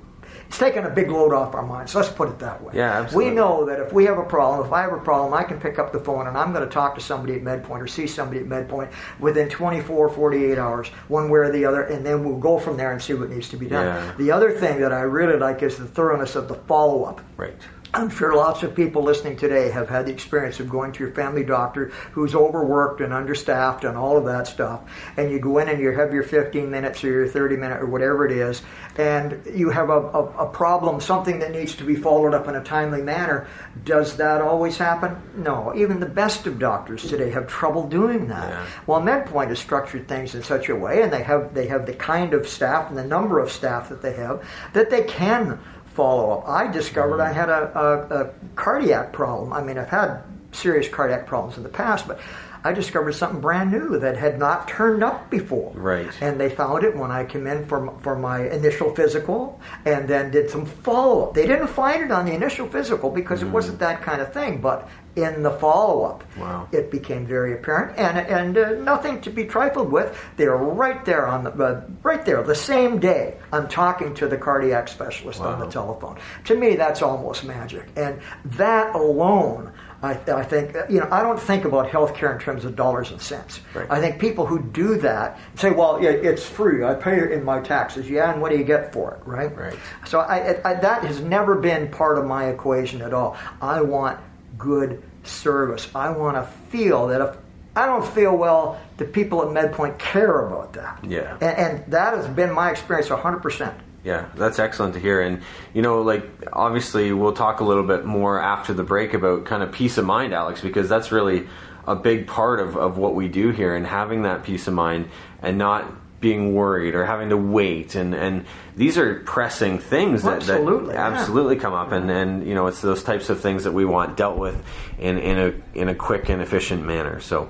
It's 0.51 0.59
taken 0.59 0.85
a 0.85 0.89
big 0.89 1.09
load 1.09 1.31
off 1.31 1.55
our 1.55 1.65
minds. 1.65 1.95
Let's 1.95 2.09
put 2.09 2.27
it 2.27 2.37
that 2.39 2.61
way. 2.61 2.73
Yeah, 2.75 3.03
absolutely. 3.03 3.29
We 3.29 3.35
know 3.37 3.63
that 3.63 3.79
if 3.79 3.93
we 3.93 4.03
have 4.03 4.17
a 4.17 4.25
problem, 4.25 4.67
if 4.67 4.73
I 4.73 4.81
have 4.81 4.91
a 4.91 4.97
problem, 4.97 5.33
I 5.33 5.45
can 5.45 5.61
pick 5.61 5.79
up 5.79 5.93
the 5.93 5.99
phone 6.01 6.27
and 6.27 6.37
I'm 6.37 6.51
going 6.51 6.67
to 6.67 6.69
talk 6.69 6.93
to 6.95 7.01
somebody 7.01 7.35
at 7.35 7.41
MedPoint 7.41 7.79
or 7.79 7.87
see 7.87 8.05
somebody 8.05 8.41
at 8.41 8.47
MedPoint 8.47 8.91
within 9.21 9.47
24, 9.47 10.09
48 10.09 10.57
hours, 10.57 10.89
one 11.07 11.29
way 11.29 11.39
or 11.39 11.53
the 11.53 11.63
other, 11.63 11.83
and 11.83 12.05
then 12.05 12.25
we'll 12.25 12.35
go 12.35 12.59
from 12.59 12.75
there 12.75 12.91
and 12.91 13.01
see 13.01 13.13
what 13.13 13.29
needs 13.29 13.47
to 13.47 13.55
be 13.55 13.65
done. 13.65 13.85
Yeah. 13.85 14.13
The 14.17 14.29
other 14.29 14.51
thing 14.51 14.81
that 14.81 14.91
I 14.91 15.03
really 15.03 15.39
like 15.39 15.63
is 15.63 15.77
the 15.77 15.87
thoroughness 15.87 16.35
of 16.35 16.49
the 16.49 16.55
follow 16.55 17.05
up. 17.05 17.21
right 17.37 17.55
I'm 17.93 18.09
sure 18.09 18.33
lots 18.33 18.63
of 18.63 18.73
people 18.73 19.03
listening 19.03 19.35
today 19.35 19.69
have 19.69 19.89
had 19.89 20.05
the 20.05 20.13
experience 20.13 20.61
of 20.61 20.69
going 20.69 20.93
to 20.93 21.03
your 21.03 21.11
family 21.11 21.43
doctor 21.43 21.87
who's 22.13 22.33
overworked 22.33 23.01
and 23.01 23.11
understaffed 23.11 23.83
and 23.83 23.97
all 23.97 24.15
of 24.15 24.23
that 24.25 24.47
stuff. 24.47 24.81
And 25.17 25.29
you 25.29 25.39
go 25.39 25.57
in 25.57 25.67
and 25.67 25.77
you 25.81 25.91
have 25.91 26.13
your 26.13 26.23
15 26.23 26.71
minutes 26.71 27.03
or 27.03 27.07
your 27.07 27.27
30 27.27 27.57
minute 27.57 27.81
or 27.81 27.87
whatever 27.87 28.25
it 28.25 28.31
is, 28.31 28.61
and 28.97 29.41
you 29.53 29.71
have 29.71 29.89
a, 29.89 29.99
a, 29.99 30.23
a 30.45 30.49
problem, 30.49 31.01
something 31.01 31.39
that 31.39 31.51
needs 31.51 31.75
to 31.75 31.83
be 31.83 31.95
followed 31.95 32.33
up 32.33 32.47
in 32.47 32.55
a 32.55 32.63
timely 32.63 33.01
manner. 33.01 33.47
Does 33.83 34.15
that 34.17 34.39
always 34.41 34.77
happen? 34.77 35.17
No. 35.35 35.75
Even 35.75 35.99
the 35.99 36.05
best 36.05 36.47
of 36.47 36.59
doctors 36.59 37.09
today 37.09 37.29
have 37.31 37.47
trouble 37.47 37.89
doing 37.89 38.29
that. 38.29 38.49
Yeah. 38.49 38.65
Well, 38.87 39.01
MedPoint 39.01 39.49
has 39.49 39.59
structured 39.59 40.07
things 40.07 40.33
in 40.33 40.43
such 40.43 40.69
a 40.69 40.75
way, 40.75 41.01
and 41.01 41.11
they 41.11 41.23
have 41.23 41.53
they 41.53 41.67
have 41.67 41.85
the 41.85 41.93
kind 41.93 42.33
of 42.33 42.47
staff 42.47 42.87
and 42.87 42.97
the 42.97 43.03
number 43.03 43.39
of 43.39 43.51
staff 43.51 43.89
that 43.89 44.01
they 44.01 44.13
have 44.13 44.47
that 44.71 44.89
they 44.89 45.03
can 45.03 45.59
follow 45.93 46.31
up. 46.31 46.47
I 46.47 46.71
discovered 46.71 47.21
I 47.21 47.29
mm-hmm. 47.29 47.39
had 47.39 47.49
a, 47.49 47.79
a, 47.79 48.23
a 48.23 48.33
cardiac 48.55 49.11
problem. 49.11 49.53
I 49.53 49.61
mean, 49.61 49.77
I've 49.77 49.89
had 49.89 50.21
serious 50.51 50.87
cardiac 50.87 51.27
problems 51.27 51.57
in 51.57 51.63
the 51.63 51.69
past, 51.69 52.07
but 52.07 52.19
I 52.63 52.73
discovered 52.73 53.13
something 53.13 53.41
brand 53.41 53.71
new 53.71 53.97
that 53.99 54.17
had 54.17 54.37
not 54.37 54.67
turned 54.67 55.03
up 55.03 55.29
before. 55.29 55.71
Right. 55.73 56.09
And 56.21 56.39
they 56.39 56.49
found 56.49 56.83
it 56.83 56.95
when 56.95 57.11
I 57.11 57.25
came 57.25 57.47
in 57.47 57.65
for, 57.65 57.93
for 58.01 58.15
my 58.17 58.47
initial 58.49 58.93
physical 58.95 59.59
and 59.85 60.07
then 60.07 60.31
did 60.31 60.49
some 60.49 60.65
follow 60.65 61.23
up. 61.27 61.33
They 61.33 61.47
didn't 61.47 61.67
find 61.67 62.03
it 62.03 62.11
on 62.11 62.25
the 62.25 62.33
initial 62.33 62.67
physical 62.67 63.09
because 63.09 63.41
it 63.41 63.47
wasn't 63.47 63.79
that 63.79 64.01
kind 64.01 64.21
of 64.21 64.31
thing, 64.33 64.61
but 64.61 64.87
in 65.17 65.43
the 65.43 65.51
follow 65.51 66.03
up, 66.05 66.23
Wow. 66.37 66.69
it 66.71 66.89
became 66.89 67.25
very 67.25 67.53
apparent 67.53 67.97
and, 67.97 68.17
and 68.17 68.57
uh, 68.57 68.71
nothing 68.81 69.19
to 69.21 69.29
be 69.29 69.43
trifled 69.45 69.91
with. 69.91 70.17
They're 70.37 70.55
right 70.55 71.03
there 71.03 71.27
on 71.27 71.43
the, 71.43 71.51
uh, 71.51 71.81
right 72.01 72.25
there, 72.25 72.41
the 72.43 72.55
same 72.55 72.99
day 72.99 73.35
I'm 73.51 73.67
talking 73.67 74.13
to 74.15 74.27
the 74.27 74.37
cardiac 74.37 74.87
specialist 74.87 75.41
on 75.41 75.59
the 75.59 75.67
telephone. 75.67 76.17
To 76.45 76.55
me, 76.55 76.75
that's 76.77 77.01
almost 77.01 77.43
magic. 77.43 77.89
And 77.97 78.21
that 78.45 78.95
alone, 78.95 79.73
I, 80.03 80.11
I 80.11 80.43
think 80.43 80.75
you 80.89 80.99
know 80.99 81.07
I 81.11 81.21
don't 81.21 81.39
think 81.39 81.65
about 81.65 81.89
healthcare 81.89 82.33
in 82.33 82.39
terms 82.39 82.65
of 82.65 82.75
dollars 82.75 83.11
and 83.11 83.21
cents. 83.21 83.61
Right. 83.73 83.89
I 83.89 83.99
think 83.99 84.19
people 84.19 84.45
who 84.45 84.61
do 84.61 84.97
that 84.97 85.39
say, 85.55 85.71
"Well, 85.71 86.01
yeah, 86.01 86.09
it's 86.09 86.43
free. 86.43 86.83
I 86.83 86.95
pay 86.95 87.19
it 87.19 87.31
in 87.31 87.43
my 87.43 87.61
taxes." 87.61 88.09
Yeah, 88.09 88.31
and 88.31 88.41
what 88.41 88.51
do 88.51 88.57
you 88.57 88.63
get 88.63 88.93
for 88.93 89.13
it, 89.13 89.27
right? 89.27 89.55
Right. 89.55 89.77
So 90.05 90.19
I, 90.19 90.59
I, 90.67 90.73
that 90.75 91.03
has 91.03 91.21
never 91.21 91.55
been 91.55 91.89
part 91.89 92.17
of 92.17 92.25
my 92.25 92.47
equation 92.47 93.01
at 93.01 93.13
all. 93.13 93.37
I 93.61 93.81
want 93.81 94.19
good 94.57 95.03
service. 95.23 95.87
I 95.93 96.09
want 96.09 96.35
to 96.37 96.51
feel 96.69 97.07
that 97.07 97.21
if 97.21 97.37
I 97.75 97.85
don't 97.85 98.05
feel 98.05 98.35
well, 98.35 98.79
the 98.97 99.05
people 99.05 99.41
at 99.41 99.47
MedPoint 99.47 99.97
care 99.97 100.47
about 100.47 100.73
that. 100.73 101.03
Yeah. 101.07 101.37
And, 101.41 101.57
and 101.57 101.91
that 101.91 102.13
has 102.13 102.27
been 102.27 102.51
my 102.51 102.69
experience 102.71 103.07
100%. 103.07 103.73
Yeah, 104.03 104.29
that's 104.35 104.57
excellent 104.57 104.95
to 104.95 104.99
hear. 104.99 105.21
And, 105.21 105.43
you 105.73 105.81
know, 105.81 106.01
like, 106.01 106.25
obviously, 106.51 107.13
we'll 107.13 107.33
talk 107.33 107.59
a 107.59 107.63
little 107.63 107.83
bit 107.83 108.03
more 108.03 108.41
after 108.41 108.73
the 108.73 108.83
break 108.83 109.13
about 109.13 109.45
kind 109.45 109.61
of 109.61 109.71
peace 109.71 109.97
of 109.97 110.05
mind, 110.05 110.33
Alex, 110.33 110.61
because 110.61 110.89
that's 110.89 111.11
really 111.11 111.47
a 111.85 111.95
big 111.95 112.27
part 112.27 112.59
of, 112.59 112.75
of 112.77 112.97
what 112.97 113.13
we 113.13 113.27
do 113.27 113.51
here 113.51 113.75
and 113.75 113.85
having 113.85 114.23
that 114.23 114.43
peace 114.43 114.67
of 114.67 114.73
mind 114.73 115.09
and 115.41 115.57
not 115.57 116.19
being 116.19 116.53
worried 116.53 116.95
or 116.95 117.05
having 117.05 117.29
to 117.29 117.37
wait. 117.37 117.95
And, 117.95 118.13
and 118.13 118.45
these 118.75 118.97
are 118.97 119.19
pressing 119.21 119.79
things 119.79 120.23
that, 120.23 120.37
Absolutely, 120.37 120.87
that 120.87 120.93
yeah. 120.93 121.07
absolutely 121.07 121.55
come 121.57 121.73
up. 121.73 121.91
And, 121.91 122.09
and, 122.09 122.47
you 122.47 122.55
know, 122.55 122.67
it's 122.67 122.81
those 122.81 123.03
types 123.03 123.29
of 123.29 123.39
things 123.39 123.63
that 123.65 123.71
we 123.71 123.85
want 123.85 124.17
dealt 124.17 124.37
with 124.37 124.63
in, 124.99 125.17
in, 125.17 125.37
a, 125.37 125.77
in 125.79 125.89
a 125.89 125.95
quick 125.95 126.29
and 126.29 126.41
efficient 126.41 126.85
manner. 126.85 127.19
So, 127.19 127.49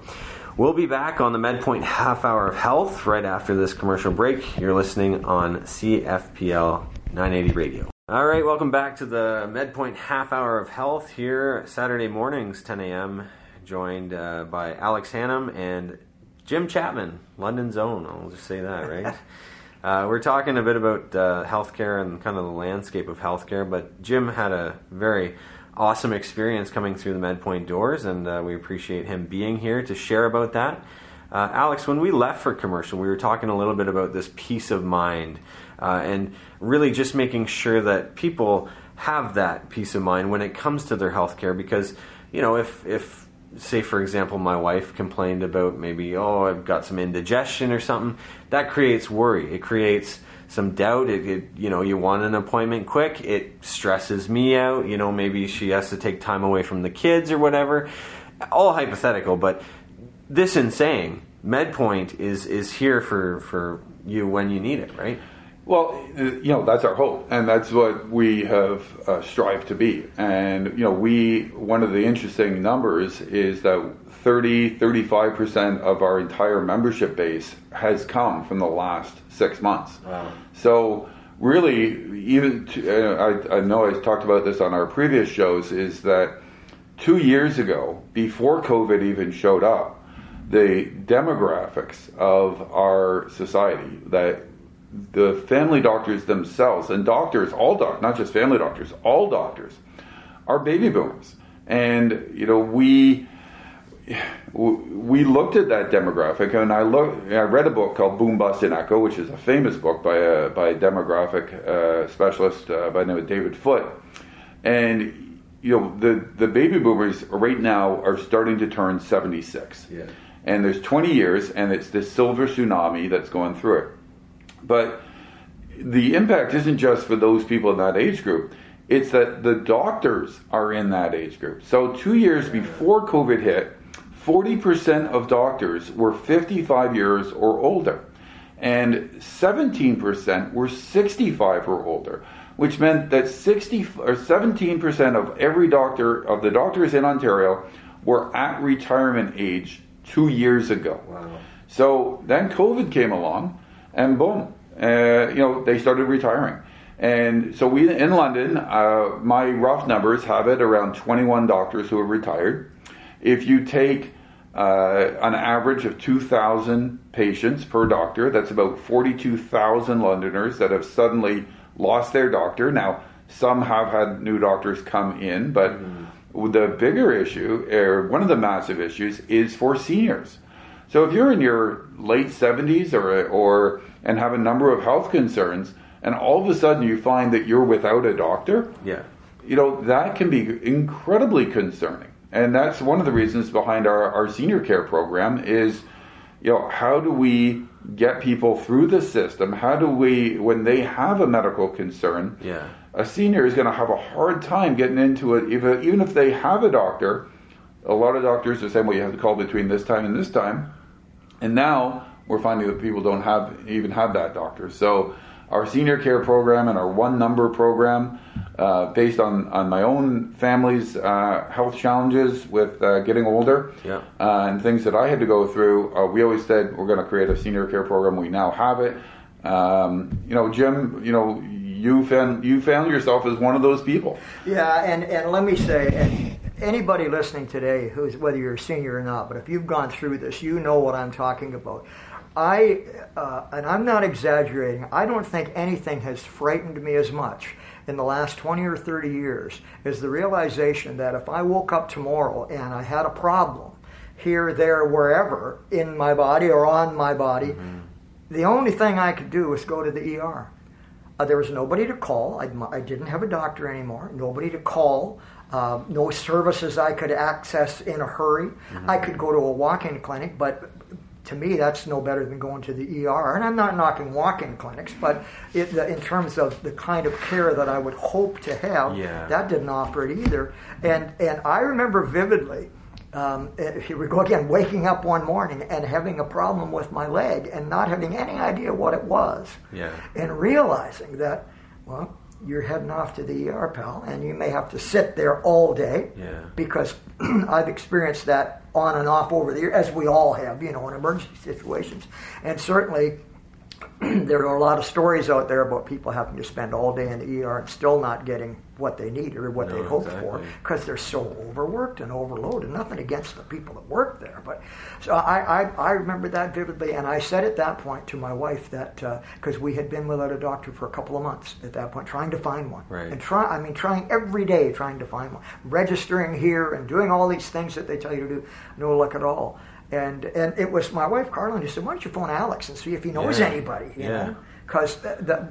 We'll 0.58 0.74
be 0.74 0.86
back 0.86 1.22
on 1.22 1.31
the 1.31 1.39
MedPoint 1.39 1.84
half 1.84 2.25
hour 2.25 2.50
of 2.50 2.58
health 2.58 3.05
right 3.05 3.24
after 3.24 3.55
this 3.55 3.74
commercial 3.74 4.12
break. 4.12 4.60
You're 4.60 4.74
listening 4.74 5.24
on 5.24 5.62
CFPL 5.62 6.86
980 7.13 7.51
Radio. 7.53 7.89
All 8.10 8.25
right, 8.25 8.43
welcome 8.43 8.70
back 8.70 8.98
to 8.98 9.05
the 9.05 9.50
MedPoint 9.50 9.96
half 9.96 10.34
hour 10.34 10.60
of 10.60 10.67
health 10.67 11.12
here 11.12 11.63
Saturday 11.67 12.10
mornings, 12.10 12.63
10 12.63 12.81
a.m. 12.81 13.29
Joined 13.63 14.13
uh, 14.13 14.43
by 14.43 14.75
Alex 14.75 15.13
Hannum 15.13 15.55
and 15.55 15.98
Jim 16.43 16.67
Chapman, 16.67 17.20
London's 17.38 17.77
own. 17.77 18.05
I'll 18.05 18.29
just 18.29 18.43
say 18.43 18.60
that, 18.60 18.89
right? 18.89 19.15
uh, 19.86 20.05
we're 20.10 20.20
talking 20.20 20.58
a 20.58 20.62
bit 20.62 20.75
about 20.75 21.15
uh, 21.15 21.46
healthcare 21.48 22.01
and 22.01 22.22
kind 22.22 22.36
of 22.36 22.43
the 22.43 22.51
landscape 22.51 23.08
of 23.08 23.20
healthcare, 23.20 23.67
but 23.67 24.01
Jim 24.01 24.27
had 24.27 24.51
a 24.51 24.77
very 24.91 25.38
awesome 25.81 26.13
experience 26.13 26.69
coming 26.69 26.93
through 26.93 27.11
the 27.11 27.19
MedPoint 27.19 27.65
doors, 27.65 28.05
and 28.05 28.27
uh, 28.27 28.39
we 28.45 28.53
appreciate 28.53 29.07
him 29.07 29.25
being 29.25 29.57
here 29.57 29.81
to 29.81 29.95
share 29.95 30.25
about 30.25 30.53
that. 30.53 30.85
Uh, 31.31 31.50
Alex, 31.51 31.88
when 31.88 32.00
we 32.00 32.11
left 32.11 32.43
for 32.43 32.53
commercial, 32.53 33.00
we 33.00 33.07
were 33.07 33.17
talking 33.17 33.50
a 33.50 33.57
little 33.57 33.73
bit 33.73 33.88
about 33.88 34.13
this 34.13 34.29
peace 34.35 34.69
of 34.69 34.83
mind 34.83 35.39
uh, 35.79 36.00
and 36.03 36.35
really 36.59 36.91
just 36.91 37.15
making 37.15 37.47
sure 37.47 37.81
that 37.81 38.13
people 38.13 38.69
have 38.95 39.33
that 39.33 39.69
peace 39.69 39.95
of 39.95 40.03
mind 40.03 40.29
when 40.29 40.43
it 40.43 40.53
comes 40.53 40.85
to 40.85 40.95
their 40.95 41.09
health 41.09 41.38
care 41.38 41.55
because, 41.55 41.95
you 42.31 42.43
know, 42.43 42.57
if, 42.57 42.85
if 42.85 43.27
say 43.57 43.81
for 43.81 44.01
example 44.01 44.38
my 44.38 44.55
wife 44.55 44.95
complained 44.95 45.43
about 45.43 45.77
maybe 45.77 46.15
oh 46.15 46.45
i've 46.45 46.63
got 46.63 46.85
some 46.85 46.97
indigestion 46.97 47.73
or 47.73 47.81
something 47.81 48.17
that 48.50 48.69
creates 48.69 49.09
worry 49.09 49.53
it 49.53 49.61
creates 49.61 50.21
some 50.51 50.75
doubt. 50.75 51.10
It, 51.10 51.27
it, 51.27 51.43
you 51.58 51.70
know 51.70 51.81
you 51.81 51.98
want 51.98 52.24
an 52.24 52.36
appointment 52.36 52.86
quick 52.86 53.22
it 53.22 53.53
stresses 53.62 54.29
me 54.29 54.55
out. 54.55 54.88
You 54.88 54.98
know 54.98 55.12
maybe 55.12 55.48
she 55.48 55.70
has 55.70 55.89
to 55.89 55.98
take 55.98 56.22
time 56.22 56.43
away 56.43 56.63
from 56.63 56.81
the 56.81 56.89
kids 56.89 57.31
or 57.31 57.38
whatever. 57.38 57.89
All 58.51 58.74
hypothetical 58.74 59.38
but 59.38 59.63
this 60.29 60.55
in 60.55 60.72
saying 60.72 61.24
medpoint 61.46 62.20
is 62.20 62.46
is 62.46 62.72
here 62.74 63.01
for 63.01 63.39
for 63.41 63.81
you 64.05 64.27
when 64.27 64.50
you 64.50 64.60
need 64.60 64.79
it 64.79 64.96
right? 64.98 65.20
Well, 65.63 66.03
you 66.17 66.41
know, 66.46 66.65
that's 66.65 66.84
our 66.84 66.96
hope, 66.96 67.27
and 67.29 67.48
that's 67.48 67.72
what 67.72 68.10
we 68.10 68.46
have 68.46 68.81
uh, 69.08 69.22
strived 69.22 69.67
to 69.67 69.75
be. 69.75 70.05
And, 70.17 70.77
you 70.77 70.84
know, 70.84 70.91
we, 70.91 71.43
one 71.50 71.84
of 71.84 71.91
the 71.91 72.03
interesting 72.03 72.63
numbers 72.63 73.22
is 73.22 73.62
that 73.62 73.93
30, 74.23 74.77
35% 74.77 75.79
of 75.79 76.01
our 76.01 76.19
entire 76.19 76.61
membership 76.61 77.15
base 77.15 77.55
has 77.71 78.05
come 78.05 78.45
from 78.45 78.59
the 78.59 78.67
last 78.67 79.17
six 79.29 79.61
months. 79.61 79.99
Wow. 80.05 80.31
So, 80.53 81.09
really, 81.39 82.19
even, 82.25 82.65
to, 82.67 83.19
uh, 83.19 83.47
I, 83.49 83.57
I 83.57 83.61
know 83.61 83.85
I 83.85 83.99
talked 83.99 84.23
about 84.23 84.45
this 84.45 84.61
on 84.61 84.73
our 84.73 84.85
previous 84.85 85.27
shows, 85.29 85.71
is 85.71 86.01
that 86.01 86.41
two 86.97 87.17
years 87.17 87.57
ago, 87.57 88.01
before 88.13 88.61
COVID 88.61 89.01
even 89.03 89.31
showed 89.31 89.63
up, 89.63 90.01
the 90.49 90.91
demographics 91.05 92.15
of 92.17 92.61
our 92.73 93.29
society 93.29 93.99
that 94.07 94.43
the 95.13 95.33
family 95.47 95.79
doctors 95.79 96.25
themselves 96.25 96.89
and 96.89 97.05
doctors 97.05 97.53
all 97.53 97.77
doctors 97.77 98.01
not 98.01 98.17
just 98.17 98.33
family 98.33 98.57
doctors 98.57 98.93
all 99.03 99.29
doctors 99.29 99.71
are 100.47 100.59
baby 100.59 100.89
boomers 100.89 101.35
and 101.67 102.29
you 102.33 102.45
know 102.45 102.59
we 102.59 103.25
we 104.53 105.23
looked 105.23 105.55
at 105.55 105.69
that 105.69 105.91
demographic 105.91 106.53
and 106.53 106.71
I 106.73 106.81
looked 106.83 107.31
I 107.31 107.41
read 107.41 107.67
a 107.67 107.69
book 107.69 107.95
called 107.95 108.17
Boom 108.17 108.37
Bust 108.37 108.63
and 108.63 108.73
Echo 108.73 108.99
which 108.99 109.17
is 109.17 109.29
a 109.29 109.37
famous 109.37 109.75
book 109.75 110.03
by 110.03 110.17
a 110.17 110.49
by 110.49 110.69
a 110.69 110.75
demographic 110.75 111.53
uh, 111.67 112.07
specialist 112.07 112.69
uh, 112.69 112.89
by 112.89 113.03
the 113.03 113.05
name 113.13 113.17
of 113.17 113.27
David 113.27 113.55
Foot 113.55 113.85
and 114.63 115.39
you 115.61 115.79
know 115.79 115.95
the 115.99 116.25
the 116.37 116.47
baby 116.47 116.79
boomers 116.79 117.23
right 117.25 117.59
now 117.59 118.01
are 118.03 118.17
starting 118.17 118.57
to 118.59 118.67
turn 118.67 118.99
76 118.99 119.87
Yeah. 119.89 120.03
and 120.45 120.63
there's 120.65 120.81
20 120.81 121.13
years 121.13 121.49
and 121.51 121.71
it's 121.71 121.89
this 121.89 122.11
silver 122.11 122.47
tsunami 122.47 123.09
that's 123.09 123.29
going 123.29 123.55
through 123.55 123.77
it 123.79 123.87
but 124.63 125.01
the 125.77 126.15
impact 126.15 126.53
isn't 126.53 126.77
just 126.77 127.07
for 127.07 127.15
those 127.15 127.43
people 127.43 127.71
in 127.71 127.77
that 127.77 127.97
age 127.97 128.23
group. 128.23 128.53
It's 128.87 129.09
that 129.11 129.41
the 129.41 129.55
doctors 129.55 130.41
are 130.51 130.71
in 130.73 130.89
that 130.91 131.15
age 131.15 131.39
group. 131.39 131.63
So, 131.63 131.93
two 131.93 132.13
years 132.13 132.49
before 132.49 133.07
COVID 133.07 133.41
hit, 133.41 133.75
40% 134.25 135.07
of 135.09 135.27
doctors 135.27 135.91
were 135.91 136.13
55 136.13 136.95
years 136.95 137.31
or 137.31 137.59
older, 137.59 138.05
and 138.59 139.09
17% 139.19 140.53
were 140.53 140.69
65 140.69 141.67
or 141.67 141.85
older, 141.85 142.23
which 142.55 142.79
meant 142.79 143.09
that 143.09 143.27
60 143.27 143.81
or 143.97 144.15
17% 144.15 145.15
of 145.15 145.37
every 145.39 145.67
doctor 145.67 146.21
of 146.21 146.43
the 146.43 146.51
doctors 146.51 146.93
in 146.93 147.03
Ontario 147.03 147.65
were 148.03 148.35
at 148.35 148.61
retirement 148.61 149.33
age 149.37 149.81
two 150.03 150.27
years 150.27 150.69
ago. 150.69 151.01
Wow. 151.07 151.39
So 151.67 152.23
then 152.27 152.49
COVID 152.49 152.91
came 152.91 153.11
along, 153.11 153.59
and 153.93 154.19
boom, 154.19 154.53
uh, 154.81 155.29
you 155.29 155.35
know, 155.35 155.63
they 155.63 155.79
started 155.79 156.05
retiring. 156.05 156.61
And 156.99 157.55
so 157.55 157.67
we 157.67 157.89
in 157.89 158.11
London, 158.11 158.57
uh, 158.57 159.17
my 159.21 159.49
rough 159.49 159.87
numbers 159.87 160.23
have 160.25 160.47
it 160.47 160.61
around 160.61 160.93
21 160.95 161.47
doctors 161.47 161.89
who 161.89 161.99
have 161.99 162.09
retired. 162.09 162.70
If 163.21 163.45
you 163.45 163.65
take 163.65 164.13
uh, 164.55 165.11
an 165.21 165.35
average 165.35 165.85
of 165.85 165.99
2,000 165.99 167.11
patients 167.11 167.65
per 167.65 167.87
doctor, 167.87 168.29
that's 168.29 168.51
about 168.51 168.79
42,000 168.79 170.01
Londoners 170.01 170.57
that 170.57 170.71
have 170.71 170.85
suddenly 170.85 171.45
lost 171.77 172.13
their 172.13 172.29
doctor. 172.29 172.71
Now, 172.71 173.03
some 173.27 173.61
have 173.61 173.89
had 173.89 174.21
new 174.21 174.39
doctors 174.39 174.81
come 174.81 175.21
in, 175.21 175.53
but 175.53 175.79
the 176.33 176.75
bigger 176.79 177.13
issue, 177.13 177.67
or 177.71 178.07
one 178.07 178.21
of 178.21 178.27
the 178.27 178.35
massive 178.35 178.79
issues, 178.79 179.19
is 179.21 179.55
for 179.55 179.75
seniors. 179.75 180.39
So 180.89 181.05
if 181.05 181.13
you're 181.13 181.31
in 181.31 181.39
your 181.39 181.87
late 181.97 182.27
70s 182.27 182.93
or 182.93 183.27
or 183.29 183.81
and 184.03 184.19
have 184.19 184.33
a 184.33 184.37
number 184.37 184.73
of 184.73 184.83
health 184.83 185.11
concerns, 185.11 185.73
and 186.03 186.13
all 186.13 186.43
of 186.43 186.49
a 186.49 186.59
sudden 186.59 186.83
you 186.83 187.01
find 187.01 187.31
that 187.33 187.47
you're 187.47 187.63
without 187.63 188.05
a 188.05 188.13
doctor, 188.13 188.73
yeah 188.83 189.03
you 189.45 189.55
know 189.55 189.81
that 189.81 190.15
can 190.15 190.29
be 190.29 190.41
incredibly 190.65 191.45
concerning. 191.45 192.10
And 192.31 192.55
that's 192.55 192.81
one 192.81 193.00
of 193.00 193.05
the 193.05 193.11
reasons 193.11 193.50
behind 193.50 193.88
our, 193.88 194.11
our 194.11 194.29
senior 194.29 194.59
care 194.59 194.83
program 194.83 195.43
is, 195.43 195.83
you 196.41 196.51
know, 196.51 196.69
how 196.69 197.00
do 197.00 197.11
we 197.11 197.63
get 197.95 198.21
people 198.21 198.57
through 198.57 198.88
the 198.88 199.01
system? 199.01 199.51
How 199.51 199.75
do 199.75 199.88
we, 199.88 200.38
when 200.39 200.63
they 200.63 200.81
have 200.81 201.21
a 201.21 201.27
medical 201.27 201.67
concern, 201.67 202.38
yeah 202.41 202.67
a 202.93 203.05
senior 203.05 203.45
is 203.45 203.53
going 203.53 203.67
to 203.67 203.71
have 203.71 203.89
a 203.89 203.95
hard 203.95 204.41
time 204.41 204.75
getting 204.75 204.97
into 204.97 205.35
it, 205.35 205.51
even, 205.51 205.83
even 205.83 206.01
if 206.01 206.13
they 206.13 206.31
have 206.31 206.63
a 206.63 206.71
doctor. 206.71 207.27
A 207.85 207.93
lot 207.93 208.15
of 208.15 208.23
doctors 208.23 208.61
are 208.63 208.69
saying, 208.69 208.85
well, 208.85 208.95
you 208.95 209.03
have 209.03 209.13
to 209.13 209.17
call 209.17 209.35
between 209.35 209.67
this 209.67 209.83
time 209.83 210.05
and 210.05 210.15
this 210.15 210.29
time. 210.29 210.73
And 211.39 211.55
now 211.55 212.05
we're 212.27 212.41
finding 212.41 212.67
that 212.67 212.81
people 212.81 213.01
don't 213.01 213.23
have 213.23 213.57
even 213.67 213.91
have 213.91 214.13
that 214.13 214.33
doctor. 214.33 214.69
So 214.69 215.15
our 215.51 215.65
senior 215.67 215.98
care 215.98 216.24
program 216.24 216.67
and 216.70 216.77
our 216.77 216.88
one 216.88 217.20
number 217.20 217.50
program, 217.50 218.20
uh, 218.58 218.86
based 218.93 219.20
on, 219.20 219.48
on 219.50 219.70
my 219.70 219.81
own 219.84 220.34
family's 220.36 220.96
uh, 220.96 221.48
health 221.51 221.77
challenges 221.77 222.48
with 222.48 222.81
uh, 222.81 223.00
getting 223.01 223.25
older 223.25 223.74
Yeah. 223.84 224.01
uh, 224.20 224.48
and 224.50 224.62
things 224.62 224.84
that 224.86 224.96
I 224.96 225.08
had 225.08 225.20
to 225.20 225.25
go 225.25 225.48
through, 225.48 225.96
uh, 225.96 226.05
we 226.08 226.24
always 226.24 226.46
said 226.46 226.75
we're 226.77 226.88
going 226.88 227.00
to 227.00 227.05
create 227.05 227.29
a 227.29 227.38
senior 227.38 227.65
care 227.67 227.84
program. 227.84 228.15
We 228.15 228.29
now 228.29 228.51
have 228.51 228.79
it. 228.79 228.96
Um, 229.46 230.17
you 230.27 230.36
know, 230.36 230.51
Jim, 230.51 231.01
you 231.03 231.12
know, 231.12 231.41
you 231.41 232.05
found 232.05 232.46
you 232.46 232.62
found 232.62 232.91
yourself 232.91 233.25
as 233.25 233.38
one 233.39 233.55
of 233.55 233.63
those 233.63 233.81
people. 233.81 234.20
Yeah, 234.46 234.84
and, 234.84 235.03
and 235.03 235.31
let 235.31 235.43
me 235.43 235.55
say, 235.55 235.88
and 235.88 236.39
anybody 236.62 237.10
listening 237.10 237.48
today, 237.48 237.89
who's 237.89 238.15
whether 238.15 238.38
you're 238.38 238.53
a 238.53 238.60
senior 238.60 238.98
or 239.00 239.01
not, 239.03 239.27
but 239.27 239.38
if 239.38 239.50
you've 239.50 239.65
gone 239.65 239.89
through 239.89 240.20
this, 240.20 240.43
you 240.43 240.60
know 240.60 240.77
what 240.77 240.93
I'm 240.93 241.12
talking 241.12 241.55
about. 241.55 241.88
I, 242.35 242.83
uh, 243.17 243.47
and 243.51 243.65
I'm 243.65 243.83
not 243.83 244.03
exaggerating, 244.03 244.88
I 244.91 245.05
don't 245.05 245.25
think 245.25 245.51
anything 245.53 246.01
has 246.01 246.23
frightened 246.23 246.81
me 246.81 246.95
as 246.95 247.11
much 247.11 247.55
in 247.88 247.97
the 247.97 248.03
last 248.03 248.38
20 248.38 248.63
or 248.63 248.77
30 248.77 249.09
years 249.09 249.61
as 249.83 250.00
the 250.00 250.09
realization 250.09 250.97
that 250.97 251.13
if 251.13 251.27
I 251.27 251.41
woke 251.41 251.73
up 251.73 251.89
tomorrow 251.89 252.45
and 252.45 252.73
I 252.73 252.83
had 252.83 253.05
a 253.05 253.09
problem 253.09 253.71
here, 254.15 254.53
there, 254.53 254.85
wherever 254.85 255.59
in 255.71 255.97
my 255.97 256.13
body 256.13 256.50
or 256.50 256.65
on 256.65 256.95
my 256.95 257.13
body, 257.13 257.47
mm-hmm. 257.47 257.79
the 258.29 258.45
only 258.45 258.71
thing 258.71 258.97
I 258.97 259.11
could 259.11 259.29
do 259.29 259.50
was 259.50 259.65
go 259.65 259.83
to 259.83 259.91
the 259.91 260.17
ER. 260.17 260.50
Uh, 261.19 261.25
there 261.25 261.38
was 261.38 261.50
nobody 261.50 261.85
to 261.85 261.93
call. 261.93 262.39
I, 262.39 262.50
I, 262.75 262.79
didn't 262.79 263.07
have 263.07 263.21
a 263.21 263.27
doctor 263.27 263.67
anymore. 263.67 264.11
Nobody 264.15 264.50
to 264.51 264.57
call. 264.57 265.19
Uh, 265.51 265.81
no 265.89 266.09
services 266.09 266.77
I 266.77 266.93
could 266.93 267.11
access 267.11 267.81
in 267.81 268.00
a 268.00 268.07
hurry. 268.07 268.47
Mm-hmm. 268.47 268.89
I 268.89 268.97
could 268.97 269.17
go 269.17 269.31
to 269.31 269.38
a 269.38 269.51
walk-in 269.51 270.00
clinic, 270.00 270.38
but 270.38 270.71
to 271.25 271.35
me, 271.35 271.55
that's 271.55 271.85
no 271.85 272.01
better 272.01 272.25
than 272.25 272.39
going 272.39 272.61
to 272.63 272.73
the 272.73 273.05
ER. 273.05 273.35
And 273.35 273.43
I'm 273.43 273.55
not 273.55 273.77
knocking 273.77 274.13
walk-in 274.13 274.57
clinics, 274.57 274.93
but 274.99 275.23
it, 275.53 275.71
the, 275.71 275.87
in 275.87 276.01
terms 276.01 276.37
of 276.37 276.61
the 276.63 276.71
kind 276.71 277.05
of 277.05 277.19
care 277.21 277.53
that 277.53 277.69
I 277.69 277.77
would 277.77 277.93
hope 277.93 278.39
to 278.41 278.55
have, 278.55 278.97
yeah. 278.97 279.27
that 279.27 279.47
didn't 279.47 279.69
offer 279.69 280.07
it 280.07 280.17
either. 280.17 280.53
And 280.83 281.13
and 281.19 281.41
I 281.45 281.59
remember 281.59 282.05
vividly. 282.05 282.69
Um, 283.13 283.51
here 283.57 283.97
we 283.97 284.07
go 284.07 284.21
again, 284.21 284.47
waking 284.47 284.87
up 284.87 285.03
one 285.03 285.25
morning 285.25 285.63
and 285.63 285.83
having 285.83 286.21
a 286.21 286.23
problem 286.23 286.71
with 286.71 286.93
my 286.93 287.07
leg 287.07 287.49
and 287.51 287.69
not 287.69 287.89
having 287.89 288.15
any 288.15 288.39
idea 288.39 288.73
what 288.73 288.93
it 288.93 289.03
was. 289.03 289.49
Yeah. 289.73 289.91
And 290.15 290.39
realizing 290.39 291.17
that, 291.17 291.45
well, 291.85 292.17
you're 292.45 292.62
heading 292.62 292.89
off 292.89 293.15
to 293.15 293.24
the 293.24 293.50
ER, 293.50 293.71
pal, 293.74 294.03
and 294.07 294.24
you 294.24 294.33
may 294.33 294.50
have 294.50 294.71
to 294.71 294.79
sit 294.79 295.15
there 295.15 295.41
all 295.43 295.74
day. 295.74 296.12
Yeah. 296.17 296.43
Because 296.55 296.95
I've 297.19 297.67
experienced 297.67 298.25
that 298.25 298.63
on 298.74 298.98
and 298.98 299.07
off 299.07 299.31
over 299.31 299.53
the 299.53 299.60
years, 299.60 299.74
as 299.74 299.93
we 299.93 300.07
all 300.07 300.33
have, 300.33 300.63
you 300.63 300.71
know, 300.71 300.88
in 300.88 300.95
emergency 300.95 301.36
situations. 301.43 302.07
And 302.43 302.60
certainly, 302.60 303.19
there 304.25 304.39
are 304.48 304.55
a 304.55 304.60
lot 304.60 304.79
of 304.79 304.86
stories 304.86 305.29
out 305.29 305.48
there 305.48 305.62
about 305.62 305.86
people 305.86 306.12
having 306.12 306.36
to 306.36 306.43
spend 306.43 306.74
all 306.74 306.96
day 306.96 307.12
in 307.12 307.20
the 307.20 307.43
ER 307.43 307.60
and 307.60 307.70
still 307.70 308.00
not 308.00 308.25
getting 308.25 308.60
what 308.77 308.98
they 308.98 309.12
need 309.12 309.36
or 309.36 309.51
what 309.51 309.70
no, 309.70 309.75
they 309.75 309.88
hoped 309.88 310.08
exactly. 310.08 310.27
for 310.27 310.46
because 310.63 310.86
they're 310.86 310.98
so 310.98 311.20
overworked 311.48 312.00
and 312.00 312.12
overloaded. 312.12 312.72
Nothing 312.72 312.98
against 312.98 313.36
the 313.36 313.43
people 313.43 313.75
that 313.75 313.88
work 313.88 314.20
there, 314.20 314.41
but 314.43 314.63
so 315.01 315.13
I, 315.13 315.62
I, 315.62 315.70
I 315.75 315.91
remember 315.91 316.29
that 316.29 316.55
vividly, 316.55 316.93
and 316.93 317.05
I 317.05 317.20
said 317.20 317.43
at 317.43 317.55
that 317.58 317.77
point 317.77 318.08
to 318.08 318.17
my 318.17 318.34
wife 318.34 318.72
that 318.72 318.96
because 319.36 319.58
uh, 319.58 319.60
we 319.60 319.75
had 319.75 319.88
been 319.88 320.08
without 320.08 320.31
a 320.31 320.39
doctor 320.39 320.72
for 320.72 320.88
a 320.88 320.91
couple 320.91 321.15
of 321.15 321.22
months 321.22 321.58
at 321.62 321.74
that 321.74 321.91
point, 321.91 322.08
trying 322.08 322.31
to 322.31 322.39
find 322.39 322.72
one, 322.72 322.84
right. 322.89 323.12
and 323.12 323.22
try 323.22 323.43
I 323.43 323.60
mean 323.60 323.75
trying 323.75 324.10
every 324.10 324.46
day 324.46 324.72
trying 324.72 324.98
to 324.98 325.05
find 325.05 325.31
one, 325.31 325.43
registering 325.63 326.34
here 326.34 326.74
and 326.74 326.88
doing 326.88 327.12
all 327.12 327.27
these 327.27 327.50
things 327.50 327.75
that 327.75 327.88
they 327.88 327.98
tell 327.98 328.13
you 328.13 328.22
to 328.22 328.27
do, 328.27 328.48
no 328.77 328.98
luck 328.98 329.13
at 329.13 329.24
all. 329.24 329.60
And 329.91 330.25
and 330.25 330.57
it 330.57 330.71
was 330.71 330.91
my 330.93 331.05
wife 331.05 331.31
Carolyn 331.31 331.62
who 331.62 331.67
said, 331.67 331.86
"Why 331.86 331.93
don't 331.93 332.05
you 332.05 332.12
phone 332.12 332.29
Alex 332.29 332.69
and 332.69 332.77
see 332.77 332.93
if 332.93 333.03
he 333.03 333.12
knows 333.12 333.39
yeah. 333.39 333.48
anybody?" 333.48 333.88
You 333.98 334.03
yeah. 334.03 334.33
because 334.65 334.95
the, 334.98 335.17
the 335.19 335.48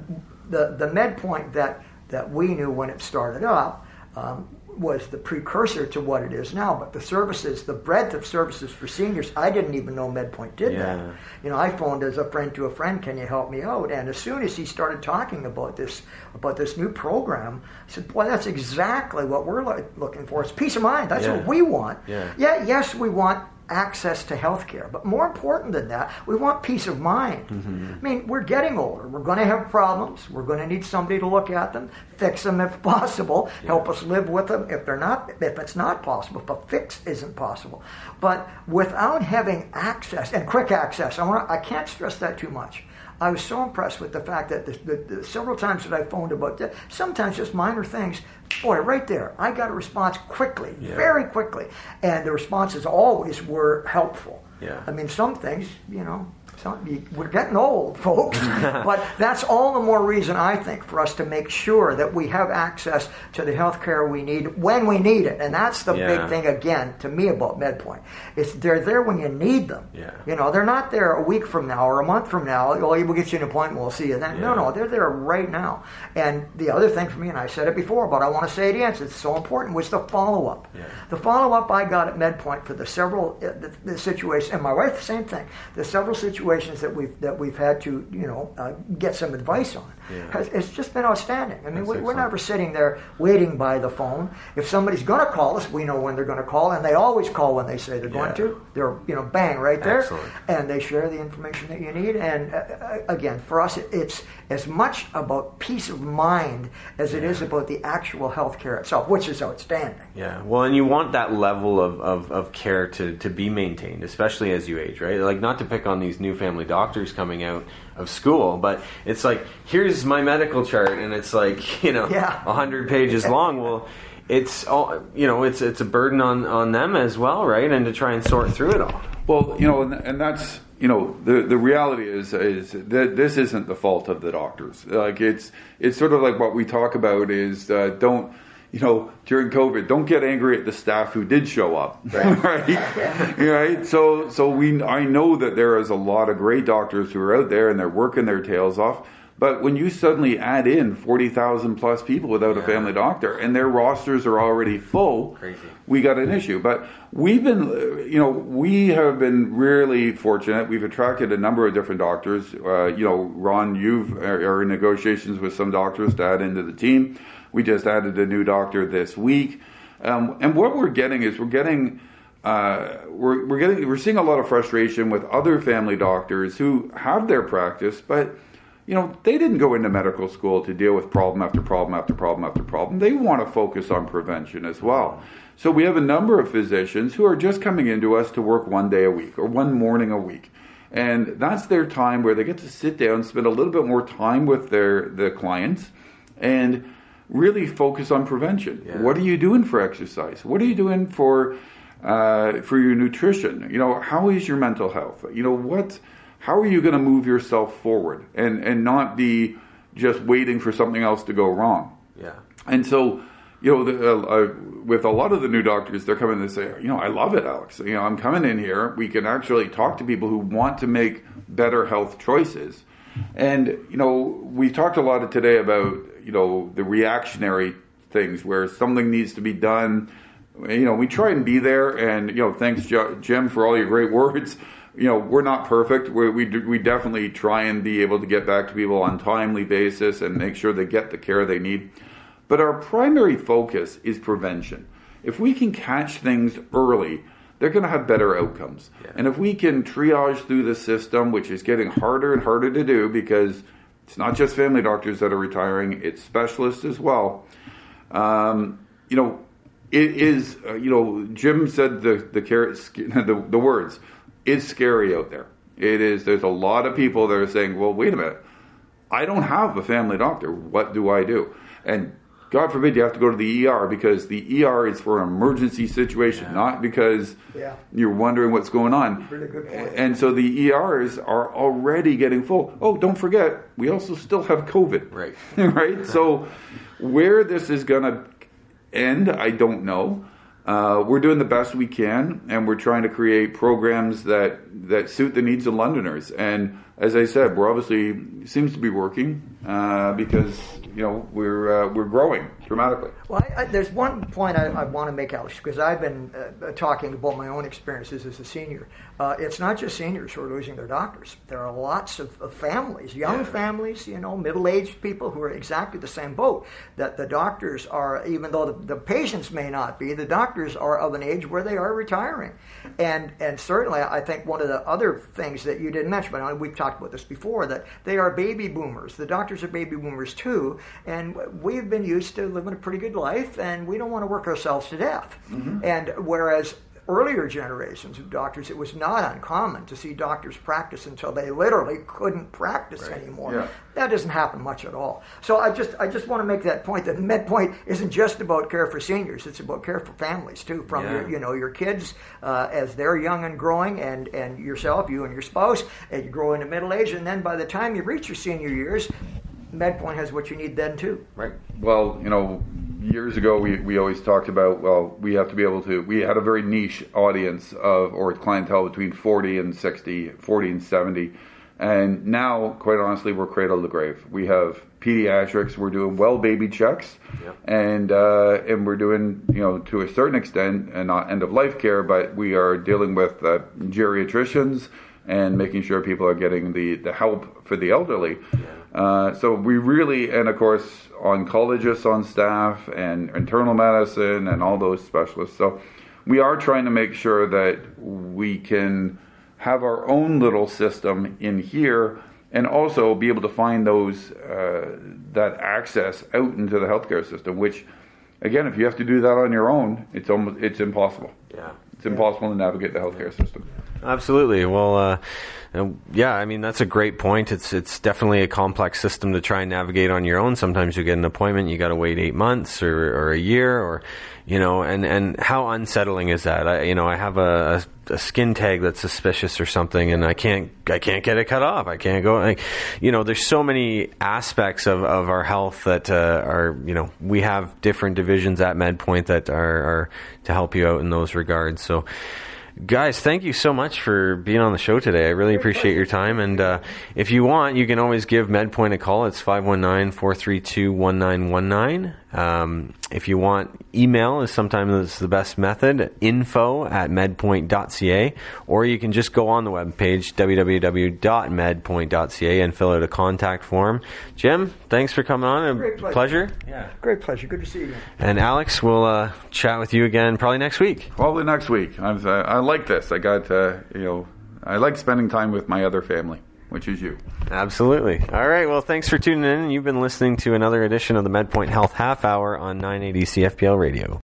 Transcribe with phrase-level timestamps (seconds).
[0.49, 5.85] the the MedPoint that that we knew when it started up um, was the precursor
[5.85, 6.73] to what it is now.
[6.73, 10.73] But the services, the breadth of services for seniors, I didn't even know MedPoint did
[10.73, 10.95] Yeah.
[10.95, 11.13] that.
[11.43, 13.91] You know, I phoned as a friend to a friend, "Can you help me out?"
[13.91, 16.01] And as soon as he started talking about this
[16.33, 20.41] about this new program, I said, "Boy, that's exactly what we're lo- looking for.
[20.41, 21.09] It's peace of mind.
[21.09, 21.35] That's Yeah.
[21.37, 21.99] what we want.
[22.07, 22.31] Yeah.
[22.37, 24.89] yeah, yes, we want." Access to health care.
[24.91, 27.47] But more important than that, we want peace of mind.
[27.47, 27.93] Mm-hmm.
[27.93, 29.07] I mean, we're getting older.
[29.07, 30.29] We're going to have problems.
[30.29, 34.03] We're going to need somebody to look at them, fix them if possible, help us
[34.03, 37.81] live with them if they're not if it's not possible, if a fix isn't possible.
[38.19, 42.83] But without having access and quick access, I want I can't stress that too much.
[43.21, 46.03] I was so impressed with the fact that the, the, the several times that I
[46.03, 48.19] phoned about that, sometimes just minor things,
[48.63, 50.95] boy, right there, I got a response quickly, Yeah.
[50.95, 51.67] very quickly,
[52.01, 54.43] and the responses always were helpful.
[54.59, 54.81] Yeah.
[54.87, 56.25] I mean, some things, you know,
[56.61, 61.15] some, we're getting old, folks, but that's all the more reason I think for us
[61.15, 64.97] to make sure that we have access to the health care we need when we
[64.99, 66.07] need it, and that's the Yeah.
[66.17, 68.01] big thing again to me about MedPoint.
[68.35, 69.87] It's they're there when you need them.
[69.93, 70.11] Yeah.
[70.25, 72.73] You know, they're not there a week from now or a month from now.
[72.73, 73.81] Oh, we'll get you an appointment.
[73.81, 74.39] We'll see you then.
[74.39, 74.55] No, Yeah.
[74.61, 75.83] no, they're there right now.
[76.15, 78.53] And the other thing for me, and I said it before, but I want to
[78.53, 80.67] say it again, it's so important, was the follow up.
[80.75, 80.83] Yeah.
[81.09, 84.61] The follow up I got at MedPoint for the several uh, the, the situations, and
[84.61, 85.45] my wife the same thing.
[85.75, 86.50] The several situations
[86.81, 89.91] that we've that we've had to you know uh, get some advice on.
[90.11, 90.31] Yeah.
[90.31, 91.59] Has, it's just been outstanding.
[91.59, 94.29] I mean, That's we, we're never sitting there waiting by the phone.
[94.55, 96.93] If somebody's going to call us, we know when they're going to call, and they
[96.93, 98.61] always call when they say they're going to.
[98.73, 100.31] They're you know bang right there, Excellent.
[100.47, 102.15] and they share the information that you need.
[102.15, 107.13] And uh, uh, again, for us, it, it's as much about peace of mind as
[107.13, 110.01] it is about the actual health care itself, which is outstanding.
[110.15, 114.03] Yeah, well, and you want that level of, of, of care to, to be maintained,
[114.03, 115.19] especially as you age, right?
[115.19, 117.65] Like, not to pick on these new family doctors coming out
[118.01, 122.41] of school, but it's like, here's my medical chart, and it's like, you know, Yeah.
[122.45, 123.61] a hundred pages long.
[123.61, 123.87] Well,
[124.27, 127.71] it's all, you know, it's it's a burden on, on them as well, right?
[127.71, 129.01] And to try and sort through it all.
[129.27, 133.37] Well, you know, and, and that's you know the the reality is is that this
[133.37, 134.85] isn't the fault of the doctors.
[134.87, 138.33] Like it's it's sort of like what we talk about is uh, don't
[138.71, 143.37] you know during COVID don't get angry at the staff who did show up, right?
[143.37, 143.85] right?
[143.85, 147.35] So so we I know that there is a lot of great doctors who are
[147.35, 149.07] out there and they're working their tails off.
[149.41, 153.55] But when you suddenly add in forty thousand plus people without a family doctor and
[153.55, 155.57] their rosters are already full, Crazy.
[155.87, 156.59] we got an issue.
[156.59, 157.63] But we've been,
[158.07, 160.69] you know, we have been really fortunate.
[160.69, 162.53] We've attracted a number of different doctors.
[162.53, 166.61] Uh, you know, Ron, you've are are in negotiations with some doctors to add into
[166.61, 167.17] the team.
[167.51, 169.59] We just added a new doctor this week,
[170.03, 171.99] um, and what we're getting is we're getting.
[172.43, 176.91] Uh, we're, we're getting we're seeing a lot of frustration with other family doctors who
[176.95, 178.35] have their practice, but
[178.91, 182.13] you know, they didn't go into medical school to deal with problem after problem after
[182.13, 182.99] problem after problem.
[182.99, 185.23] They want to focus on prevention as well.
[185.55, 188.67] So we have a number of physicians who are just coming into us to work
[188.67, 190.51] one day a week or one morning a week.
[190.91, 194.05] And that's their time where they get to sit down, spend a little bit more
[194.05, 195.89] time with their the clients
[196.41, 196.83] and
[197.29, 198.83] really focus on prevention.
[198.85, 199.01] Yeah.
[199.01, 200.43] What are you doing for exercise?
[200.43, 201.55] What are you doing for
[202.03, 203.69] uh, for your nutrition?
[203.71, 205.23] You know, how is your mental health?
[205.33, 205.97] You know, what
[206.41, 209.55] how are you going to move yourself forward and and not be
[209.95, 211.97] just waiting for something else to go wrong?
[212.19, 212.33] Yeah.
[212.65, 213.21] And so,
[213.61, 216.49] you know, the, uh, uh, with a lot of the new doctors, they're coming to
[216.49, 217.79] say, you know, I love it, Alex.
[217.79, 218.95] You know, I'm coming in here.
[218.95, 222.83] We can actually talk to people who want to make better health choices.
[223.35, 227.75] And you know, we talked a lot today about you know the reactionary
[228.09, 230.11] things where something needs to be done.
[230.59, 231.91] You know, we try and be there.
[231.91, 234.57] And you know, thanks, Jim, for all your great words
[234.95, 236.09] you know, we're not perfect.
[236.09, 239.63] we we, we definitely try and be able to get back to people on timely
[239.63, 241.91] basis and make sure they get the care they need.
[242.47, 244.87] But our primary focus is prevention.
[245.23, 247.23] If we can catch things early,
[247.59, 248.89] they're going to have better outcomes.
[249.03, 249.11] Yeah.
[249.15, 252.83] And if we can triage through the system, which is getting harder and harder to
[252.83, 253.61] do because
[254.07, 257.45] it's not just family doctors that are retiring, it's specialists as well.
[258.09, 259.39] Um, you know,
[259.91, 262.41] it is, uh, you know, Jim said the, the,
[263.25, 263.99] the, the words
[264.45, 265.47] it's scary out there.
[265.77, 266.25] It is.
[266.25, 268.43] There's a lot of people that are saying, "Well, wait a minute,
[269.09, 270.51] I don't have a family doctor.
[270.51, 271.53] What do I do?"
[271.85, 272.13] And
[272.51, 275.29] God forbid you have to go to the ER because the ER is for an
[275.29, 276.51] emergency situation, yeah.
[276.51, 277.77] not because yeah.
[277.93, 279.25] you're wondering what's going on.
[279.29, 279.93] Really good point.
[279.95, 282.77] And so the ERs are already getting full.
[282.81, 285.13] Oh, don't forget, we also still have COVID.
[285.13, 285.35] Right.
[285.73, 286.05] right?
[286.05, 286.49] So
[286.99, 288.25] where this is going to
[288.91, 290.25] end, I don't know.
[290.65, 295.09] Uh, we're doing the best we can, and we're trying to create programs that that
[295.09, 296.31] suit the needs of Londoners.
[296.31, 300.59] And as I said, we're obviously seems to be working uh, because
[300.95, 303.09] you know we're uh, we're growing dramatically.
[303.27, 306.31] Well, I, I, there's one point I, I want to make, Alex, because I've been
[306.35, 308.87] uh, talking about my own experiences as a senior.
[309.19, 311.37] Uh, it's not just seniors who are losing their doctors.
[311.47, 313.45] There are lots of, of families, young yeah.
[313.45, 316.65] families, you know, middle-aged people who are exactly the same boat.
[316.97, 320.99] That the doctors are, even though the, the patients may not be, the doctors are
[320.99, 322.53] of an age where they are retiring.
[322.99, 326.59] And and certainly, I think one of the other things that you didn't mention, but
[326.59, 329.15] we've talked about this before, that they are baby boomers.
[329.15, 333.15] The doctors are baby boomers too, and we've been used to living a pretty good
[333.15, 335.37] life, and we don't want to work ourselves to death.
[335.49, 335.83] Mm-hmm.
[335.83, 336.75] And whereas
[337.07, 341.99] earlier generations of doctors, it was not uncommon to see doctors practice until they literally
[342.07, 343.21] couldn't practice right.
[343.21, 343.53] anymore.
[343.53, 343.67] Yeah.
[343.95, 345.23] That doesn't happen much at all.
[345.41, 348.69] So I just I just want to make that point that MedPoint isn't just about
[348.69, 350.83] care for seniors; it's about care for families too.
[350.87, 351.11] From yeah.
[351.11, 355.25] your you know your kids uh, as they're young and growing, and and yourself, you
[355.25, 358.03] and your spouse, and you grow into middle age, and then by the time you
[358.03, 359.09] reach your senior years,
[359.73, 361.25] MedPoint has what you need then too.
[361.35, 361.53] Right.
[361.79, 362.63] Well, you know,
[363.01, 366.21] years ago we, we always talked about well we have to be able to we
[366.21, 371.31] had a very niche audience of or clientele between 40 and 60 40 and 70
[371.79, 376.67] and now quite honestly we're cradle to grave we have pediatrics we're doing well baby
[376.67, 377.57] checks yep.
[377.65, 381.51] and uh, and we're doing you know to a certain extent and not end of
[381.51, 384.89] life care but we are dealing with uh, geriatricians
[385.27, 388.37] and making sure people are getting the, the help for the elderly.
[388.93, 394.77] Uh, so we really, and of course, oncologists on staff and internal medicine and all
[394.77, 395.57] those specialists.
[395.57, 395.79] So
[396.25, 399.17] we are trying to make sure that we can
[399.57, 402.19] have our own little system in here
[402.51, 404.97] and also be able to find those uh,
[405.31, 407.85] that access out into the healthcare system which
[408.41, 411.71] again if you have to do that on your own it's almost it's impossible yeah
[412.01, 413.63] it's impossible to navigate the healthcare system
[414.03, 414.65] Absolutely.
[414.65, 415.17] Well, uh,
[416.11, 417.51] yeah, I mean that's a great point.
[417.51, 420.55] It's it's definitely a complex system to try and navigate on your own.
[420.55, 423.79] Sometimes you get an appointment, you got to wait eight months or, or a year,
[423.79, 424.01] or
[424.51, 426.67] you know, and, and how unsettling is that?
[426.67, 430.25] I, you know, I have a, a, a, skin tag that's suspicious or something, and
[430.25, 431.87] I can't I can't get it cut off.
[431.87, 432.37] I can't go.
[432.37, 432.59] Like,
[432.99, 437.11] you know, there's so many aspects of, of our health that uh, are you know
[437.21, 440.09] we have different divisions at MedPoint that are, are
[440.43, 441.81] to help you out in those regards.
[441.81, 442.03] So.
[442.85, 445.27] Guys, thank you so much for being on the show today.
[445.27, 446.39] I really appreciate your time.
[446.39, 446.79] And uh,
[447.15, 449.25] if you want, you can always give MedPoint a call.
[449.25, 452.15] It's 519 432 1919.
[452.33, 458.33] Um, if you want, email is sometimes the best method, info at medpoint.ca,
[458.67, 464.01] or you can just go on the webpage, www.medpoint.ca, and fill out a contact form.
[464.35, 465.77] Jim, thanks for coming on.
[465.77, 466.13] Great pleasure.
[466.13, 466.51] pleasure.
[466.67, 466.89] Yeah.
[467.01, 467.47] Great pleasure.
[467.47, 467.95] Good to see you.
[468.19, 471.11] And Alex, we'll uh, chat with you again probably next week.
[471.15, 471.99] Probably next week.
[471.99, 473.11] i uh, I like this.
[473.11, 474.27] I got, uh, you know,
[474.63, 476.39] I like spending time with my other family
[476.71, 477.17] which is you.
[477.51, 478.21] Absolutely.
[478.33, 478.67] All right.
[478.67, 479.69] Well, thanks for tuning in.
[479.69, 483.77] You've been listening to another edition of the MedPoint Health Half Hour on 980 CFPL
[483.77, 484.19] Radio.